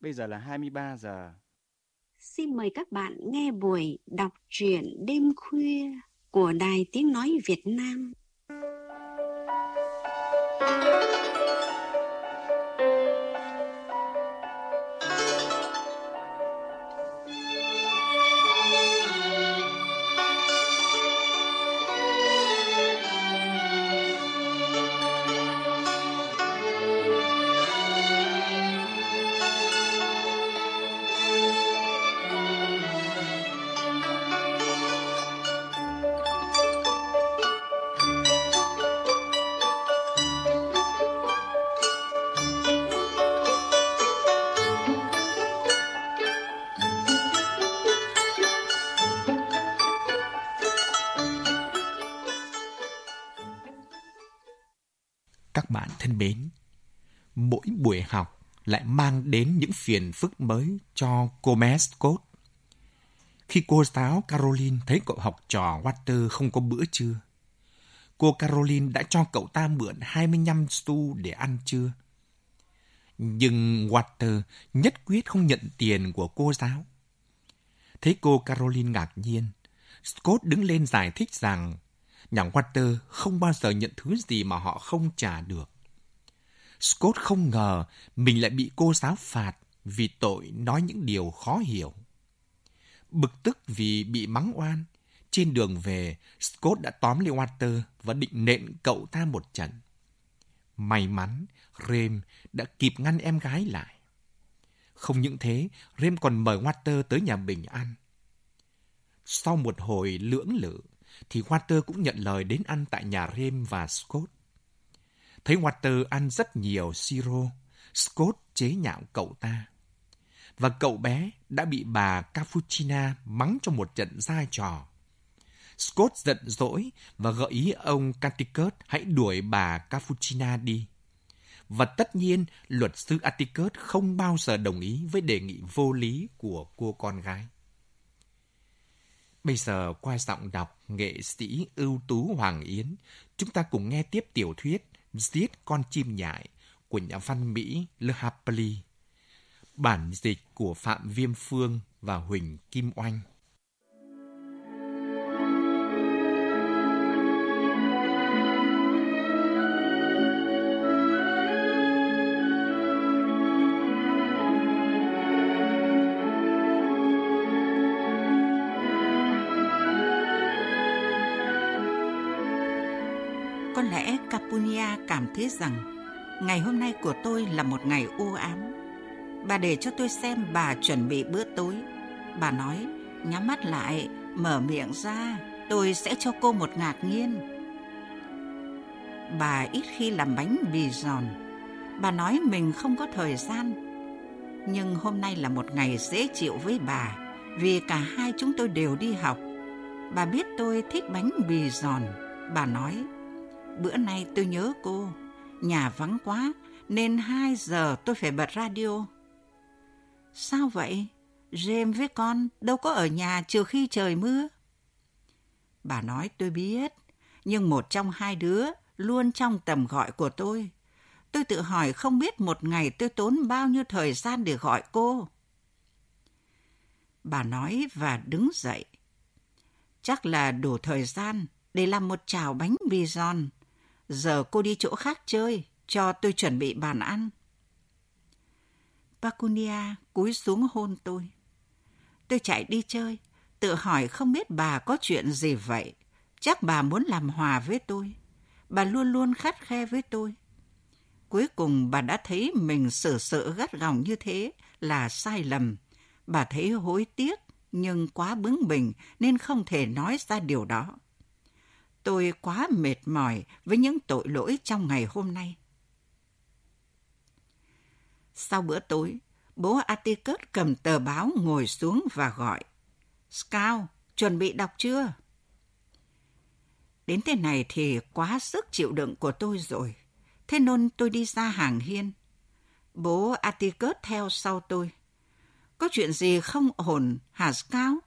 Bây 0.00 0.12
giờ 0.12 0.26
là 0.26 0.38
23 0.38 0.96
giờ. 0.96 1.32
Xin 2.18 2.56
mời 2.56 2.70
các 2.74 2.92
bạn 2.92 3.16
nghe 3.20 3.52
buổi 3.52 3.98
đọc 4.06 4.32
truyện 4.48 5.06
đêm 5.06 5.32
khuya 5.36 5.90
của 6.30 6.52
Đài 6.52 6.86
Tiếng 6.92 7.12
Nói 7.12 7.38
Việt 7.46 7.62
Nam. 7.64 8.12
Các 55.68 55.72
bạn 55.72 55.88
thân 55.98 56.18
mến, 56.18 56.48
mỗi 57.34 57.66
buổi 57.76 58.02
học 58.02 58.40
lại 58.64 58.84
mang 58.84 59.30
đến 59.30 59.58
những 59.58 59.72
phiền 59.72 60.12
phức 60.12 60.40
mới 60.40 60.78
cho 60.94 61.28
cô 61.42 61.54
bé 61.54 61.76
Khi 63.48 63.62
cô 63.68 63.84
giáo 63.84 64.24
Caroline 64.28 64.76
thấy 64.86 65.00
cậu 65.06 65.16
học 65.20 65.36
trò 65.48 65.80
Walter 65.84 66.28
không 66.28 66.50
có 66.50 66.60
bữa 66.60 66.84
trưa, 66.92 67.20
cô 68.18 68.32
Caroline 68.32 68.92
đã 68.92 69.02
cho 69.02 69.24
cậu 69.24 69.48
ta 69.52 69.68
mượn 69.68 69.96
25 70.00 70.66
xu 70.70 71.14
để 71.14 71.30
ăn 71.30 71.58
trưa. 71.64 71.92
Nhưng 73.18 73.88
Walter 73.88 74.42
nhất 74.74 75.04
quyết 75.04 75.26
không 75.26 75.46
nhận 75.46 75.60
tiền 75.78 76.12
của 76.12 76.28
cô 76.28 76.52
giáo. 76.52 76.86
Thấy 78.00 78.16
cô 78.20 78.38
Caroline 78.38 78.90
ngạc 78.90 79.12
nhiên, 79.16 79.44
Scott 80.04 80.44
đứng 80.44 80.64
lên 80.64 80.86
giải 80.86 81.10
thích 81.10 81.34
rằng 81.34 81.76
nhà 82.30 82.44
Walter 82.44 82.96
không 83.08 83.40
bao 83.40 83.52
giờ 83.52 83.70
nhận 83.70 83.90
thứ 83.96 84.16
gì 84.28 84.44
mà 84.44 84.58
họ 84.58 84.78
không 84.78 85.10
trả 85.16 85.40
được. 85.40 85.70
Scott 86.80 87.18
không 87.18 87.50
ngờ 87.50 87.84
mình 88.16 88.40
lại 88.40 88.50
bị 88.50 88.70
cô 88.76 88.94
giáo 88.94 89.16
phạt 89.18 89.56
vì 89.84 90.08
tội 90.08 90.50
nói 90.50 90.82
những 90.82 91.06
điều 91.06 91.30
khó 91.30 91.58
hiểu. 91.58 91.94
Bực 93.10 93.32
tức 93.42 93.58
vì 93.66 94.04
bị 94.04 94.26
mắng 94.26 94.52
oan, 94.54 94.84
trên 95.30 95.54
đường 95.54 95.78
về, 95.80 96.16
Scott 96.40 96.80
đã 96.80 96.90
tóm 96.90 97.18
lấy 97.18 97.34
Walter 97.34 97.80
và 98.02 98.14
định 98.14 98.30
nện 98.32 98.72
cậu 98.82 99.06
ta 99.12 99.24
một 99.24 99.54
trận. 99.54 99.70
May 100.76 101.08
mắn, 101.08 101.46
Rem 101.88 102.20
đã 102.52 102.64
kịp 102.78 102.92
ngăn 102.98 103.18
em 103.18 103.38
gái 103.38 103.64
lại. 103.64 103.94
Không 104.94 105.20
những 105.20 105.38
thế, 105.38 105.68
Rem 105.98 106.16
còn 106.16 106.44
mời 106.44 106.58
Walter 106.58 107.02
tới 107.02 107.20
nhà 107.20 107.36
bình 107.36 107.64
ăn. 107.64 107.94
Sau 109.24 109.56
một 109.56 109.80
hồi 109.80 110.18
lưỡng 110.18 110.56
lự, 110.56 110.80
thì 111.30 111.42
Walter 111.42 111.82
cũng 111.82 112.02
nhận 112.02 112.16
lời 112.16 112.44
đến 112.44 112.62
ăn 112.66 112.84
tại 112.90 113.04
nhà 113.04 113.28
Rem 113.36 113.64
và 113.64 113.86
Scott. 113.86 114.30
Thấy 115.44 115.56
Walter 115.56 116.04
ăn 116.10 116.30
rất 116.30 116.56
nhiều 116.56 116.92
siro, 116.92 117.50
Scott 117.94 118.38
chế 118.54 118.74
nhạo 118.74 119.02
cậu 119.12 119.36
ta. 119.40 119.66
Và 120.58 120.68
cậu 120.68 120.96
bé 120.96 121.30
đã 121.48 121.64
bị 121.64 121.84
bà 121.84 122.22
Capuchina 122.22 123.14
mắng 123.24 123.58
cho 123.62 123.72
một 123.72 123.94
trận 123.94 124.20
dai 124.20 124.48
trò. 124.50 124.86
Scott 125.78 126.16
giận 126.16 126.38
dỗi 126.46 126.90
và 127.18 127.30
gợi 127.30 127.50
ý 127.50 127.72
ông 127.72 128.12
Atticus 128.20 128.72
hãy 128.86 129.04
đuổi 129.04 129.40
bà 129.40 129.78
Capuchina 129.78 130.56
đi. 130.56 130.86
Và 131.68 131.84
tất 131.84 132.16
nhiên, 132.16 132.44
luật 132.68 132.98
sư 132.98 133.18
Atticus 133.22 133.72
không 133.78 134.16
bao 134.16 134.36
giờ 134.38 134.56
đồng 134.56 134.80
ý 134.80 135.04
với 135.10 135.20
đề 135.20 135.40
nghị 135.40 135.60
vô 135.74 135.92
lý 135.92 136.28
của 136.36 136.64
cô 136.76 136.92
con 136.92 137.20
gái. 137.20 137.46
Bây 139.44 139.56
giờ 139.56 139.92
qua 140.00 140.18
giọng 140.18 140.50
đọc 140.52 140.77
nghệ 140.88 141.22
sĩ 141.22 141.66
ưu 141.76 142.00
tú 142.08 142.34
Hoàng 142.34 142.60
Yến, 142.60 142.96
chúng 143.36 143.50
ta 143.50 143.62
cùng 143.62 143.88
nghe 143.88 144.02
tiếp 144.02 144.26
tiểu 144.34 144.54
thuyết 144.56 144.88
Giết 145.12 145.64
con 145.64 145.82
chim 145.90 146.16
nhại 146.16 146.48
của 146.88 146.98
nhà 146.98 147.18
văn 147.18 147.54
Mỹ 147.54 147.86
Le 147.98 148.14
Harpely. 148.16 148.76
Bản 149.74 150.10
dịch 150.14 150.38
của 150.54 150.74
Phạm 150.74 151.08
Viêm 151.08 151.34
Phương 151.34 151.80
và 152.00 152.16
Huỳnh 152.16 152.58
Kim 152.70 152.90
Oanh. 152.96 153.20
Có 173.78 173.82
lẽ 173.82 174.16
Capunia 174.30 174.86
cảm 175.08 175.26
thấy 175.34 175.48
rằng 175.48 175.72
ngày 176.42 176.60
hôm 176.60 176.80
nay 176.80 176.94
của 177.02 177.14
tôi 177.24 177.46
là 177.46 177.62
một 177.62 177.86
ngày 177.86 178.06
u 178.18 178.34
ám. 178.34 178.58
Bà 179.48 179.58
để 179.58 179.76
cho 179.76 179.90
tôi 179.90 180.08
xem 180.08 180.46
bà 180.52 180.74
chuẩn 180.74 181.08
bị 181.08 181.24
bữa 181.24 181.44
tối. 181.44 181.74
Bà 182.40 182.50
nói, 182.50 182.86
nhắm 183.24 183.46
mắt 183.46 183.64
lại, 183.64 184.08
mở 184.34 184.60
miệng 184.60 184.92
ra, 184.92 185.38
tôi 185.68 185.94
sẽ 185.94 186.14
cho 186.18 186.32
cô 186.40 186.52
một 186.52 186.70
ngạc 186.78 186.94
nhiên. 187.02 187.40
Bà 189.38 189.66
ít 189.72 189.82
khi 189.96 190.10
làm 190.10 190.36
bánh 190.36 190.56
bì 190.72 190.90
giòn. 190.90 191.24
Bà 192.00 192.10
nói 192.10 192.40
mình 192.44 192.72
không 192.72 192.96
có 192.96 193.06
thời 193.14 193.36
gian. 193.36 193.72
Nhưng 194.68 194.94
hôm 194.94 195.20
nay 195.20 195.36
là 195.36 195.48
một 195.48 195.74
ngày 195.74 195.98
dễ 195.98 196.26
chịu 196.34 196.56
với 196.64 196.78
bà, 196.86 197.16
vì 197.58 197.80
cả 197.80 197.96
hai 197.96 198.32
chúng 198.38 198.52
tôi 198.56 198.68
đều 198.68 198.96
đi 198.96 199.12
học. 199.12 199.38
Bà 200.14 200.24
biết 200.24 200.46
tôi 200.58 200.82
thích 200.90 201.04
bánh 201.12 201.30
bì 201.48 201.70
giòn. 201.70 202.02
Bà 202.54 202.66
nói, 202.66 203.04
Bữa 203.82 203.96
nay 203.96 204.26
tôi 204.36 204.46
nhớ 204.46 204.72
cô, 204.82 205.08
nhà 205.62 205.92
vắng 205.96 206.18
quá 206.24 206.52
nên 206.88 207.18
2 207.18 207.56
giờ 207.56 207.96
tôi 208.04 208.14
phải 208.14 208.30
bật 208.30 208.48
radio. 208.54 209.06
Sao 210.34 210.68
vậy? 210.68 211.06
James 211.52 211.92
với 211.92 212.08
con 212.08 212.48
đâu 212.60 212.76
có 212.76 212.92
ở 212.92 213.06
nhà 213.06 213.42
trừ 213.48 213.64
khi 213.64 213.86
trời 213.86 214.16
mưa. 214.16 214.48
Bà 215.84 216.02
nói 216.02 216.30
tôi 216.38 216.50
biết, 216.50 216.92
nhưng 217.44 217.70
một 217.70 217.90
trong 217.90 218.10
hai 218.10 218.36
đứa 218.36 218.66
luôn 218.96 219.32
trong 219.32 219.58
tầm 219.64 219.86
gọi 219.86 220.12
của 220.12 220.28
tôi. 220.28 220.70
Tôi 221.32 221.44
tự 221.44 221.60
hỏi 221.60 221.92
không 221.92 222.18
biết 222.18 222.40
một 222.40 222.64
ngày 222.64 222.90
tôi 222.90 223.08
tốn 223.08 223.48
bao 223.48 223.68
nhiêu 223.68 223.84
thời 223.88 224.12
gian 224.12 224.44
để 224.44 224.56
gọi 224.56 224.82
cô. 224.92 225.28
Bà 227.24 227.42
nói 227.42 227.86
và 227.94 228.22
đứng 228.26 228.50
dậy. 228.54 228.84
Chắc 230.02 230.26
là 230.26 230.52
đủ 230.52 230.78
thời 230.78 231.04
gian 231.04 231.46
để 231.74 231.86
làm 231.86 232.08
một 232.08 232.22
chảo 232.26 232.54
bánh 232.54 232.76
bì 232.90 233.06
giòn 233.06 233.48
Giờ 234.08 234.42
cô 234.50 234.62
đi 234.62 234.74
chỗ 234.74 234.94
khác 234.94 235.20
chơi, 235.26 235.64
cho 235.86 236.12
tôi 236.12 236.32
chuẩn 236.32 236.58
bị 236.58 236.74
bàn 236.74 236.98
ăn. 236.98 237.28
Pacunia 239.22 239.94
cúi 240.12 240.32
xuống 240.32 240.66
hôn 240.72 240.96
tôi. 241.04 241.28
Tôi 242.28 242.38
chạy 242.38 242.64
đi 242.64 242.82
chơi, 242.88 243.18
tự 243.60 243.74
hỏi 243.74 244.08
không 244.08 244.32
biết 244.32 244.50
bà 244.50 244.78
có 244.78 244.96
chuyện 245.00 245.32
gì 245.32 245.54
vậy. 245.54 245.94
Chắc 246.40 246.62
bà 246.62 246.82
muốn 246.82 247.04
làm 247.08 247.28
hòa 247.28 247.60
với 247.60 247.78
tôi. 247.78 248.14
Bà 248.68 248.84
luôn 248.84 249.12
luôn 249.12 249.34
khắt 249.34 249.60
khe 249.60 249.86
với 249.86 250.02
tôi. 250.02 250.34
Cuối 251.28 251.48
cùng 251.56 251.90
bà 251.90 252.00
đã 252.00 252.16
thấy 252.24 252.52
mình 252.54 252.90
xử 252.90 253.18
sự 253.18 253.54
gắt 253.54 253.72
gỏng 253.72 254.02
như 254.02 254.16
thế 254.16 254.52
là 254.80 255.08
sai 255.08 255.44
lầm. 255.44 255.76
Bà 256.26 256.44
thấy 256.44 256.70
hối 256.70 257.06
tiếc 257.16 257.40
nhưng 257.72 258.08
quá 258.08 258.34
bướng 258.34 258.68
bỉnh 258.68 258.92
nên 259.20 259.38
không 259.38 259.64
thể 259.64 259.86
nói 259.86 260.18
ra 260.28 260.40
điều 260.40 260.64
đó. 260.64 260.96
Tôi 262.08 262.32
quá 262.40 262.68
mệt 262.70 262.96
mỏi 263.04 263.44
với 263.64 263.76
những 263.78 264.00
tội 264.00 264.24
lỗi 264.28 264.58
trong 264.64 264.88
ngày 264.88 265.06
hôm 265.10 265.34
nay. 265.34 265.56
Sau 268.34 268.62
bữa 268.62 268.78
tối, 268.78 269.18
bố 269.56 269.80
Atticus 269.86 270.36
cầm 270.52 270.74
tờ 270.74 270.98
báo 270.98 271.30
ngồi 271.36 271.66
xuống 271.66 272.04
và 272.14 272.34
gọi. 272.36 272.64
Scout, 273.30 273.80
chuẩn 274.16 274.38
bị 274.38 274.52
đọc 274.52 274.70
chưa? 274.76 275.12
Đến 277.06 277.20
thế 277.22 277.34
này 277.34 277.64
thì 277.68 278.00
quá 278.12 278.38
sức 278.38 278.66
chịu 278.70 278.92
đựng 278.92 279.16
của 279.16 279.32
tôi 279.32 279.58
rồi. 279.58 279.94
Thế 280.46 280.58
nên 280.58 280.90
tôi 280.90 281.10
đi 281.10 281.24
ra 281.24 281.48
hàng 281.48 281.80
hiên. 281.80 282.12
Bố 282.94 283.30
Atticus 283.30 283.96
theo 284.02 284.28
sau 284.30 284.60
tôi. 284.60 284.90
Có 285.78 285.88
chuyện 285.92 286.12
gì 286.12 286.40
không 286.40 286.70
ổn 286.76 287.18
hả 287.30 287.52
Scout? 287.52 288.04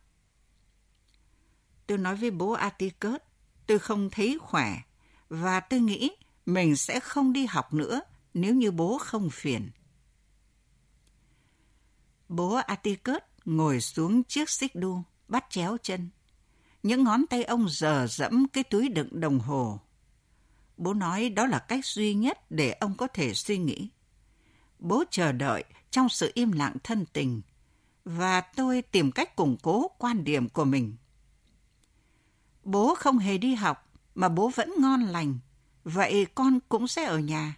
Tôi 1.87 1.97
nói 1.97 2.15
với 2.15 2.31
bố 2.31 2.51
Atticus 2.51 3.21
tôi 3.67 3.79
không 3.79 4.09
thấy 4.09 4.37
khỏe 4.41 4.77
và 5.29 5.59
tôi 5.59 5.79
nghĩ 5.79 6.11
mình 6.45 6.75
sẽ 6.75 6.99
không 6.99 7.33
đi 7.33 7.45
học 7.45 7.73
nữa 7.73 8.01
nếu 8.33 8.55
như 8.55 8.71
bố 8.71 8.97
không 8.97 9.29
phiền. 9.29 9.69
Bố 12.29 12.53
Atticus 12.55 13.21
ngồi 13.45 13.81
xuống 13.81 14.23
chiếc 14.23 14.49
xích 14.49 14.75
đu, 14.75 15.03
bắt 15.27 15.45
chéo 15.49 15.77
chân. 15.83 16.09
Những 16.83 17.03
ngón 17.03 17.27
tay 17.27 17.43
ông 17.43 17.69
giờ 17.69 18.07
dẫm 18.09 18.47
cái 18.47 18.63
túi 18.63 18.89
đựng 18.89 19.19
đồng 19.19 19.39
hồ. 19.39 19.79
Bố 20.77 20.93
nói 20.93 21.29
đó 21.29 21.45
là 21.45 21.59
cách 21.59 21.85
duy 21.85 22.13
nhất 22.13 22.51
để 22.51 22.71
ông 22.71 22.97
có 22.97 23.07
thể 23.07 23.33
suy 23.33 23.57
nghĩ. 23.57 23.89
Bố 24.79 25.03
chờ 25.11 25.31
đợi 25.31 25.63
trong 25.91 26.09
sự 26.09 26.31
im 26.33 26.51
lặng 26.51 26.75
thân 26.83 27.05
tình, 27.13 27.41
và 28.05 28.41
tôi 28.41 28.81
tìm 28.81 29.11
cách 29.11 29.35
củng 29.35 29.57
cố 29.61 29.91
quan 29.97 30.23
điểm 30.23 30.49
của 30.49 30.65
mình. 30.65 30.95
Bố 32.63 32.95
không 32.95 33.17
hề 33.17 33.37
đi 33.37 33.55
học, 33.55 33.89
mà 34.15 34.29
bố 34.29 34.51
vẫn 34.55 34.73
ngon 34.77 35.01
lành, 35.01 35.39
vậy 35.83 36.27
con 36.35 36.59
cũng 36.69 36.87
sẽ 36.87 37.03
ở 37.03 37.19
nhà. 37.19 37.55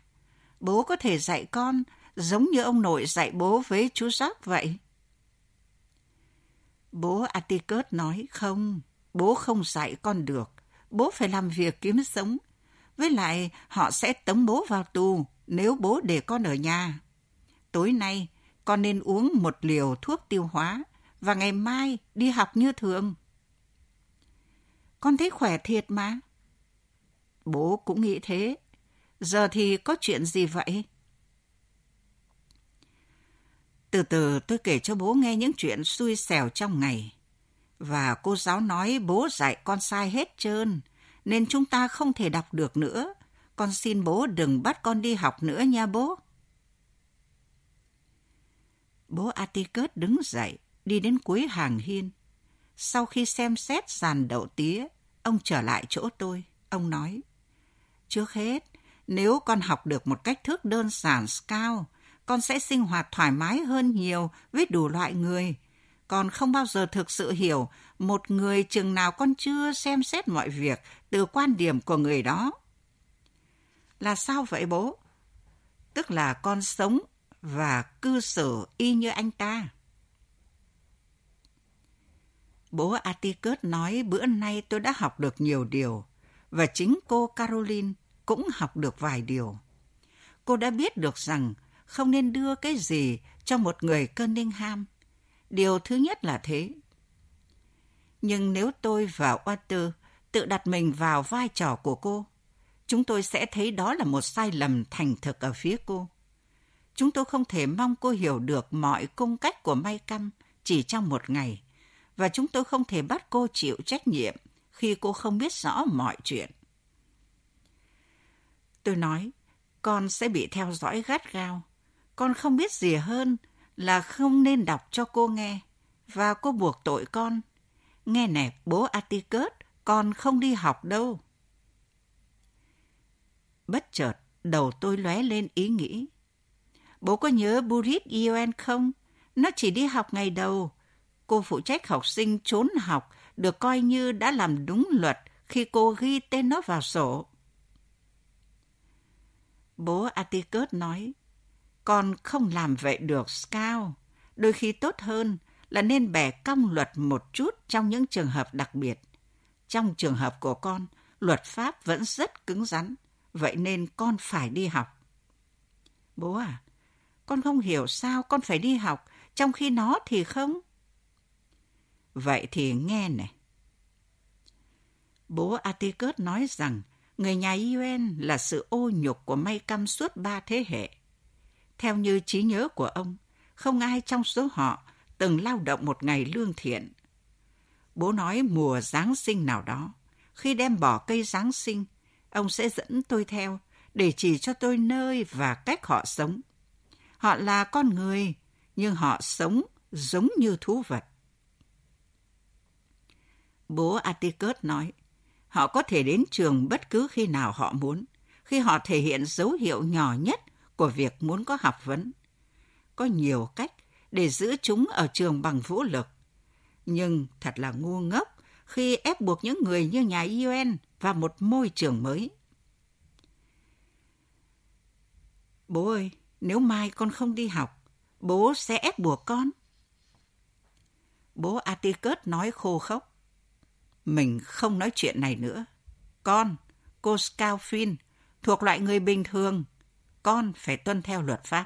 Bố 0.59 0.83
có 0.83 0.95
thể 0.95 1.17
dạy 1.17 1.45
con 1.45 1.83
giống 2.15 2.51
như 2.51 2.61
ông 2.61 2.81
nội 2.81 3.05
dạy 3.05 3.31
bố 3.31 3.61
với 3.67 3.89
chú 3.94 4.09
Giáp 4.09 4.45
vậy. 4.45 4.77
Bố 6.91 7.21
Atticus 7.21 7.85
nói 7.91 8.25
không, 8.31 8.81
bố 9.13 9.35
không 9.35 9.63
dạy 9.63 9.95
con 10.01 10.25
được. 10.25 10.50
Bố 10.89 11.11
phải 11.13 11.29
làm 11.29 11.50
việc 11.50 11.81
kiếm 11.81 12.03
sống. 12.03 12.38
Với 12.97 13.09
lại 13.09 13.50
họ 13.67 13.91
sẽ 13.91 14.13
tống 14.13 14.45
bố 14.45 14.65
vào 14.69 14.83
tù 14.83 15.25
nếu 15.47 15.75
bố 15.75 16.01
để 16.03 16.19
con 16.19 16.44
ở 16.44 16.53
nhà. 16.53 17.00
Tối 17.71 17.91
nay 17.91 18.27
con 18.65 18.81
nên 18.81 19.00
uống 19.00 19.31
một 19.35 19.57
liều 19.61 19.95
thuốc 20.01 20.25
tiêu 20.29 20.50
hóa 20.53 20.83
và 21.21 21.33
ngày 21.33 21.51
mai 21.51 21.97
đi 22.15 22.29
học 22.29 22.57
như 22.57 22.71
thường. 22.71 23.13
Con 25.03 25.17
thấy 25.17 25.29
khỏe 25.29 25.57
thiệt 25.57 25.85
mà. 25.88 26.19
Bố 27.45 27.81
cũng 27.85 28.01
nghĩ 28.01 28.19
thế. 28.19 28.55
Giờ 29.19 29.47
thì 29.47 29.77
có 29.77 29.95
chuyện 30.01 30.25
gì 30.25 30.45
vậy? 30.45 30.83
Từ 33.91 34.03
từ 34.03 34.39
tôi 34.39 34.57
kể 34.57 34.79
cho 34.79 34.95
bố 34.95 35.13
nghe 35.13 35.35
những 35.35 35.51
chuyện 35.57 35.83
xui 35.83 36.15
xẻo 36.15 36.50
trong 36.50 36.79
ngày. 36.79 37.15
Và 37.79 38.15
cô 38.15 38.35
giáo 38.35 38.61
nói 38.61 39.00
bố 39.00 39.27
dạy 39.31 39.57
con 39.63 39.81
sai 39.81 40.09
hết 40.09 40.38
trơn, 40.38 40.81
nên 41.25 41.45
chúng 41.45 41.65
ta 41.65 41.88
không 41.88 42.13
thể 42.13 42.29
đọc 42.29 42.53
được 42.53 42.77
nữa. 42.77 43.13
Con 43.55 43.73
xin 43.73 44.03
bố 44.03 44.27
đừng 44.27 44.63
bắt 44.63 44.83
con 44.83 45.01
đi 45.01 45.15
học 45.15 45.44
nữa 45.44 45.59
nha 45.59 45.85
bố. 45.85 46.15
Bố 49.07 49.27
Atticus 49.27 49.89
đứng 49.95 50.17
dậy, 50.23 50.57
đi 50.85 51.00
đến 51.00 51.19
cuối 51.19 51.47
hàng 51.50 51.77
hiên. 51.79 52.09
Sau 52.77 53.05
khi 53.05 53.25
xem 53.25 53.55
xét 53.55 53.89
sàn 53.89 54.27
đậu 54.27 54.47
tía, 54.47 54.88
ông 55.24 55.40
trở 55.44 55.62
lại 55.62 55.86
chỗ 55.90 56.10
tôi. 56.18 56.44
Ông 56.70 56.90
nói, 56.90 57.22
trước 58.10 58.34
hết, 58.34 58.64
nếu 59.08 59.40
con 59.40 59.62
học 59.62 59.88
được 59.88 60.08
một 60.08 60.24
cách 60.24 60.44
thức 60.44 60.66
đơn 60.66 60.90
giản 60.90 61.28
scout, 61.28 61.86
con 62.25 62.42
sẽ 62.42 62.60
sinh 62.60 62.81
hoạt 62.81 63.08
thoải 63.12 63.31
mái 63.31 63.60
hơn 63.60 63.92
nhiều 63.92 64.31
với 64.52 64.66
đủ 64.70 64.88
loại 64.88 65.14
người. 65.14 65.56
Con 66.08 66.30
không 66.30 66.52
bao 66.52 66.66
giờ 66.66 66.86
thực 66.86 67.12
sự 67.12 67.31
hiểu 67.31 67.70
một 68.00 68.31
người 68.31 68.64
chừng 68.64 68.94
nào 68.94 69.12
con 69.12 69.36
chưa 69.38 69.74
xem 69.74 70.04
xét 70.04 70.28
mọi 70.28 70.50
việc 70.50 70.81
từ 71.10 71.25
quan 71.25 71.58
điểm 71.58 71.81
của 71.81 71.98
người 71.98 72.22
đó. 72.22 72.52
Là 74.00 74.16
sao 74.16 74.46
vậy 74.50 74.66
bố? 74.66 74.98
Tức 75.94 76.12
là 76.12 76.34
con 76.34 76.62
sống 76.62 77.00
và 77.42 77.81
cư 77.81 78.20
xử 78.20 78.68
y 78.78 78.94
như 78.94 79.10
anh 79.10 79.31
ta. 79.31 79.68
Bố 82.74 82.92
Atticus 82.92 83.58
nói 83.62 84.04
bữa 84.04 84.25
nay 84.25 84.62
tôi 84.70 84.80
đã 84.80 84.94
học 84.96 85.20
được 85.20 85.42
nhiều 85.42 85.64
điều, 85.64 86.06
và 86.52 86.66
chính 86.66 87.00
cô 87.08 87.28
Caroline 87.28 87.94
cũng 88.25 88.48
học 88.54 88.78
được 88.78 89.00
vài 89.00 89.22
điều. 89.22 89.58
Cô 90.46 90.58
đã 90.58 90.70
biết 90.70 90.98
được 90.98 91.18
rằng 91.18 91.54
không 91.86 92.12
nên 92.12 92.34
đưa 92.34 92.56
cái 92.56 92.78
gì 92.78 93.20
cho 93.44 93.58
một 93.58 93.84
người 93.84 94.08
Cunningham. 94.08 94.86
Điều 95.50 95.80
thứ 95.80 95.96
nhất 95.96 96.25
là 96.25 96.38
thế. 96.44 96.70
Nhưng 98.22 98.54
nếu 98.54 98.72
tôi 98.81 99.10
và 99.16 99.38
Walter 99.46 99.92
tự 100.31 100.46
đặt 100.46 100.68
mình 100.68 100.92
vào 100.92 101.24
vai 101.24 101.50
trò 101.50 101.75
của 101.75 101.96
cô, 101.96 102.25
chúng 102.88 103.04
tôi 103.04 103.24
sẽ 103.24 103.46
thấy 103.52 103.72
đó 103.72 103.94
là 103.94 104.06
một 104.06 104.22
sai 104.22 104.52
lầm 104.52 104.84
thành 104.92 105.16
thực 105.22 105.40
ở 105.40 105.54
phía 105.54 105.75
cô. 105.86 106.08
Chúng 106.96 107.12
tôi 107.12 107.25
không 107.25 107.46
thể 107.46 107.66
mong 107.66 107.96
cô 107.96 108.10
hiểu 108.10 108.40
được 108.40 108.74
mọi 108.74 109.08
cung 109.08 109.38
cách 109.38 109.64
của 109.64 109.75
May 109.75 110.00
Căm 110.00 110.30
chỉ 110.64 110.84
trong 110.84 111.10
một 111.10 111.30
ngày, 111.30 111.62
và 112.18 112.30
chúng 112.30 112.48
tôi 112.48 112.63
không 112.63 112.86
thể 112.86 113.01
bắt 113.01 113.30
cô 113.30 113.48
chịu 113.54 113.77
trách 113.86 114.07
nhiệm 114.07 114.36
khi 114.71 114.95
cô 114.95 115.13
không 115.13 115.38
biết 115.38 115.54
rõ 115.54 115.83
mọi 115.86 116.18
chuyện. 116.24 116.51
Tôi 118.83 118.95
nói, 118.95 119.31
con 119.81 120.10
sẽ 120.10 120.30
bị 120.30 120.48
theo 120.48 120.71
dõi 120.71 121.04
gắt 121.07 121.33
gao. 121.33 121.62
Con 122.15 122.33
không 122.33 122.57
biết 122.57 122.71
gì 122.71 122.95
hơn 122.95 123.38
là 123.77 124.01
không 124.01 124.44
nên 124.44 124.65
đọc 124.65 124.88
cho 124.92 125.06
cô 125.06 125.27
nghe, 125.27 125.60
và 126.13 126.33
cô 126.33 126.51
buộc 126.51 126.81
tội 126.83 127.06
con. 127.06 127.42
Nghe 128.06 128.27
nè, 128.27 128.54
bố 128.65 128.83
Atticus, 128.83 129.51
con 129.86 130.13
không 130.13 130.39
đi 130.39 130.54
học 130.54 130.86
đâu. 130.86 131.19
Bất 133.68 133.92
chợt, 133.92 134.13
đầu 134.44 134.71
tôi 134.71 134.98
lóe 134.98 135.24
lên 135.24 135.48
ý 135.54 135.68
nghĩ. 135.68 136.07
Bố 137.01 137.15
có 137.15 137.27
nhớ 137.27 137.62
Burit 137.62 138.04
Ioen 138.04 138.51
không? 138.54 138.92
Nó 139.36 139.50
chỉ 139.56 139.71
đi 139.71 139.86
học 139.86 140.13
ngày 140.13 140.30
đầu. 140.30 140.71
Cô 141.28 141.42
phụ 141.42 141.60
trách 141.60 141.88
học 141.88 142.06
sinh 142.06 142.40
trốn 142.40 142.70
học, 142.81 143.10
được 143.38 143.60
coi 143.60 143.81
như 143.81 144.12
đã 144.12 144.31
làm 144.31 144.66
đúng 144.66 144.88
luật 144.92 145.20
khi 145.46 145.66
cô 145.66 145.96
ghi 146.00 146.20
tên 146.20 146.50
nó 146.50 146.62
vào 146.66 146.81
sổ. 146.81 147.25
Bố 149.78 150.04
Atticus 150.04 150.68
nói, 150.72 151.14
con 151.86 152.16
không 152.24 152.50
làm 152.54 152.75
vậy 152.75 152.98
được, 152.98 153.30
Scout. 153.30 153.92
Đôi 154.36 154.54
khi 154.54 154.72
tốt 154.72 154.96
hơn 155.00 155.38
là 155.70 155.81
nên 155.81 156.12
bẻ 156.12 156.31
cong 156.31 156.72
luật 156.72 156.92
một 156.96 157.24
chút 157.34 157.56
trong 157.68 157.90
những 157.90 158.08
trường 158.08 158.28
hợp 158.28 158.54
đặc 158.54 158.75
biệt. 158.75 159.00
Trong 159.68 159.96
trường 159.98 160.16
hợp 160.16 160.40
của 160.40 160.54
con, 160.54 160.86
luật 161.20 161.44
pháp 161.44 161.86
vẫn 161.86 162.06
rất 162.06 162.48
cứng 162.48 162.66
rắn, 162.66 162.96
vậy 163.34 163.56
nên 163.56 163.88
con 163.88 164.18
phải 164.20 164.50
đi 164.50 164.68
học. 164.68 164.88
Bố 166.16 166.34
à, 166.34 166.62
con 167.25 167.42
không 167.42 167.60
hiểu 167.60 167.88
sao 167.88 168.24
con 168.24 168.42
phải 168.42 168.60
đi 168.60 168.75
học, 168.75 169.06
trong 169.36 169.54
khi 169.54 169.70
nó 169.70 170.00
thì 170.06 170.24
không. 170.24 170.60
Vậy 172.13 172.48
thì 172.51 172.74
nghe 172.74 173.10
này. 173.10 173.31
Bố 175.30 175.51
Atticus 175.54 176.13
nói 176.18 176.45
rằng 176.50 176.81
người 177.18 177.36
nhà 177.36 177.54
Yuen 177.54 178.15
là 178.20 178.38
sự 178.38 178.65
ô 178.70 178.91
nhục 178.93 179.25
của 179.25 179.36
may 179.36 179.60
căm 179.60 179.88
suốt 179.88 180.17
ba 180.17 180.39
thế 180.39 180.65
hệ. 180.67 180.89
Theo 181.77 181.98
như 181.98 182.20
trí 182.20 182.43
nhớ 182.43 182.67
của 182.67 182.86
ông, 182.86 183.17
không 183.55 183.79
ai 183.79 184.01
trong 184.01 184.24
số 184.24 184.48
họ 184.53 184.84
từng 185.17 185.43
lao 185.43 185.58
động 185.58 185.86
một 185.86 186.03
ngày 186.03 186.25
lương 186.25 186.53
thiện. 186.58 186.93
Bố 187.96 188.12
nói 188.12 188.43
mùa 188.43 188.82
Giáng 188.82 189.15
sinh 189.15 189.46
nào 189.46 189.62
đó, 189.62 189.93
khi 190.34 190.53
đem 190.53 190.79
bỏ 190.79 190.98
cây 190.98 191.24
Giáng 191.24 191.51
sinh, 191.51 191.86
ông 192.29 192.50
sẽ 192.50 192.70
dẫn 192.70 193.03
tôi 193.03 193.25
theo 193.25 193.60
để 193.93 194.12
chỉ 194.12 194.38
cho 194.38 194.53
tôi 194.53 194.77
nơi 194.77 195.24
và 195.24 195.53
cách 195.53 195.86
họ 195.86 196.05
sống. 196.05 196.41
Họ 197.17 197.36
là 197.36 197.63
con 197.63 197.89
người, 197.89 198.34
nhưng 198.75 198.96
họ 198.96 199.17
sống 199.22 199.62
giống 199.91 200.29
như 200.38 200.58
thú 200.62 200.84
vật. 200.88 201.05
Bố 203.70 203.93
Atticus 203.93 204.55
nói, 204.62 204.93
họ 205.48 205.67
có 205.67 205.82
thể 205.82 206.03
đến 206.03 206.24
trường 206.32 206.70
bất 206.70 206.89
cứ 206.89 207.08
khi 207.12 207.27
nào 207.27 207.51
họ 207.51 207.74
muốn, 207.74 208.05
khi 208.43 208.60
họ 208.60 208.79
thể 208.86 209.00
hiện 209.00 209.25
dấu 209.25 209.51
hiệu 209.51 209.84
nhỏ 209.84 210.15
nhất 210.20 210.39
của 210.75 210.88
việc 210.88 211.24
muốn 211.24 211.43
có 211.43 211.58
học 211.62 211.75
vấn. 211.86 212.12
Có 212.96 213.05
nhiều 213.05 213.50
cách 213.55 213.72
để 214.12 214.29
giữ 214.29 214.55
chúng 214.62 214.86
ở 214.91 215.08
trường 215.13 215.41
bằng 215.41 215.60
vũ 215.60 215.84
lực. 215.84 216.08
Nhưng 216.86 217.27
thật 217.39 217.60
là 217.60 217.72
ngu 217.72 218.00
ngốc 218.00 218.27
khi 218.65 218.96
ép 218.96 219.22
buộc 219.22 219.43
những 219.43 219.58
người 219.63 219.88
như 219.88 220.01
nhà 220.01 220.22
UN 220.22 220.77
vào 221.00 221.13
một 221.13 221.36
môi 221.39 221.70
trường 221.70 222.03
mới. 222.03 222.29
Bố 225.67 225.88
ơi, 225.88 226.12
nếu 226.41 226.60
mai 226.60 226.89
con 226.89 227.12
không 227.12 227.36
đi 227.36 227.48
học, 227.48 227.84
bố 228.20 228.53
sẽ 228.53 228.77
ép 228.77 229.00
buộc 229.00 229.25
con. 229.25 229.50
Bố 231.36 231.55
Atticus 231.55 232.17
nói 232.25 232.51
khô 232.51 232.79
khốc. 232.79 233.12
Mình 234.05 234.39
không 234.43 234.79
nói 234.79 234.91
chuyện 234.95 235.22
này 235.22 235.36
nữa. 235.36 235.65
Con, 236.24 236.55
cô 237.01 237.15
Scalfin, 237.15 237.95
thuộc 238.43 238.63
loại 238.63 238.79
người 238.79 239.00
bình 239.00 239.24
thường. 239.24 239.63
Con 240.24 240.53
phải 240.57 240.77
tuân 240.77 241.01
theo 241.01 241.22
luật 241.22 241.43
pháp. 241.43 241.65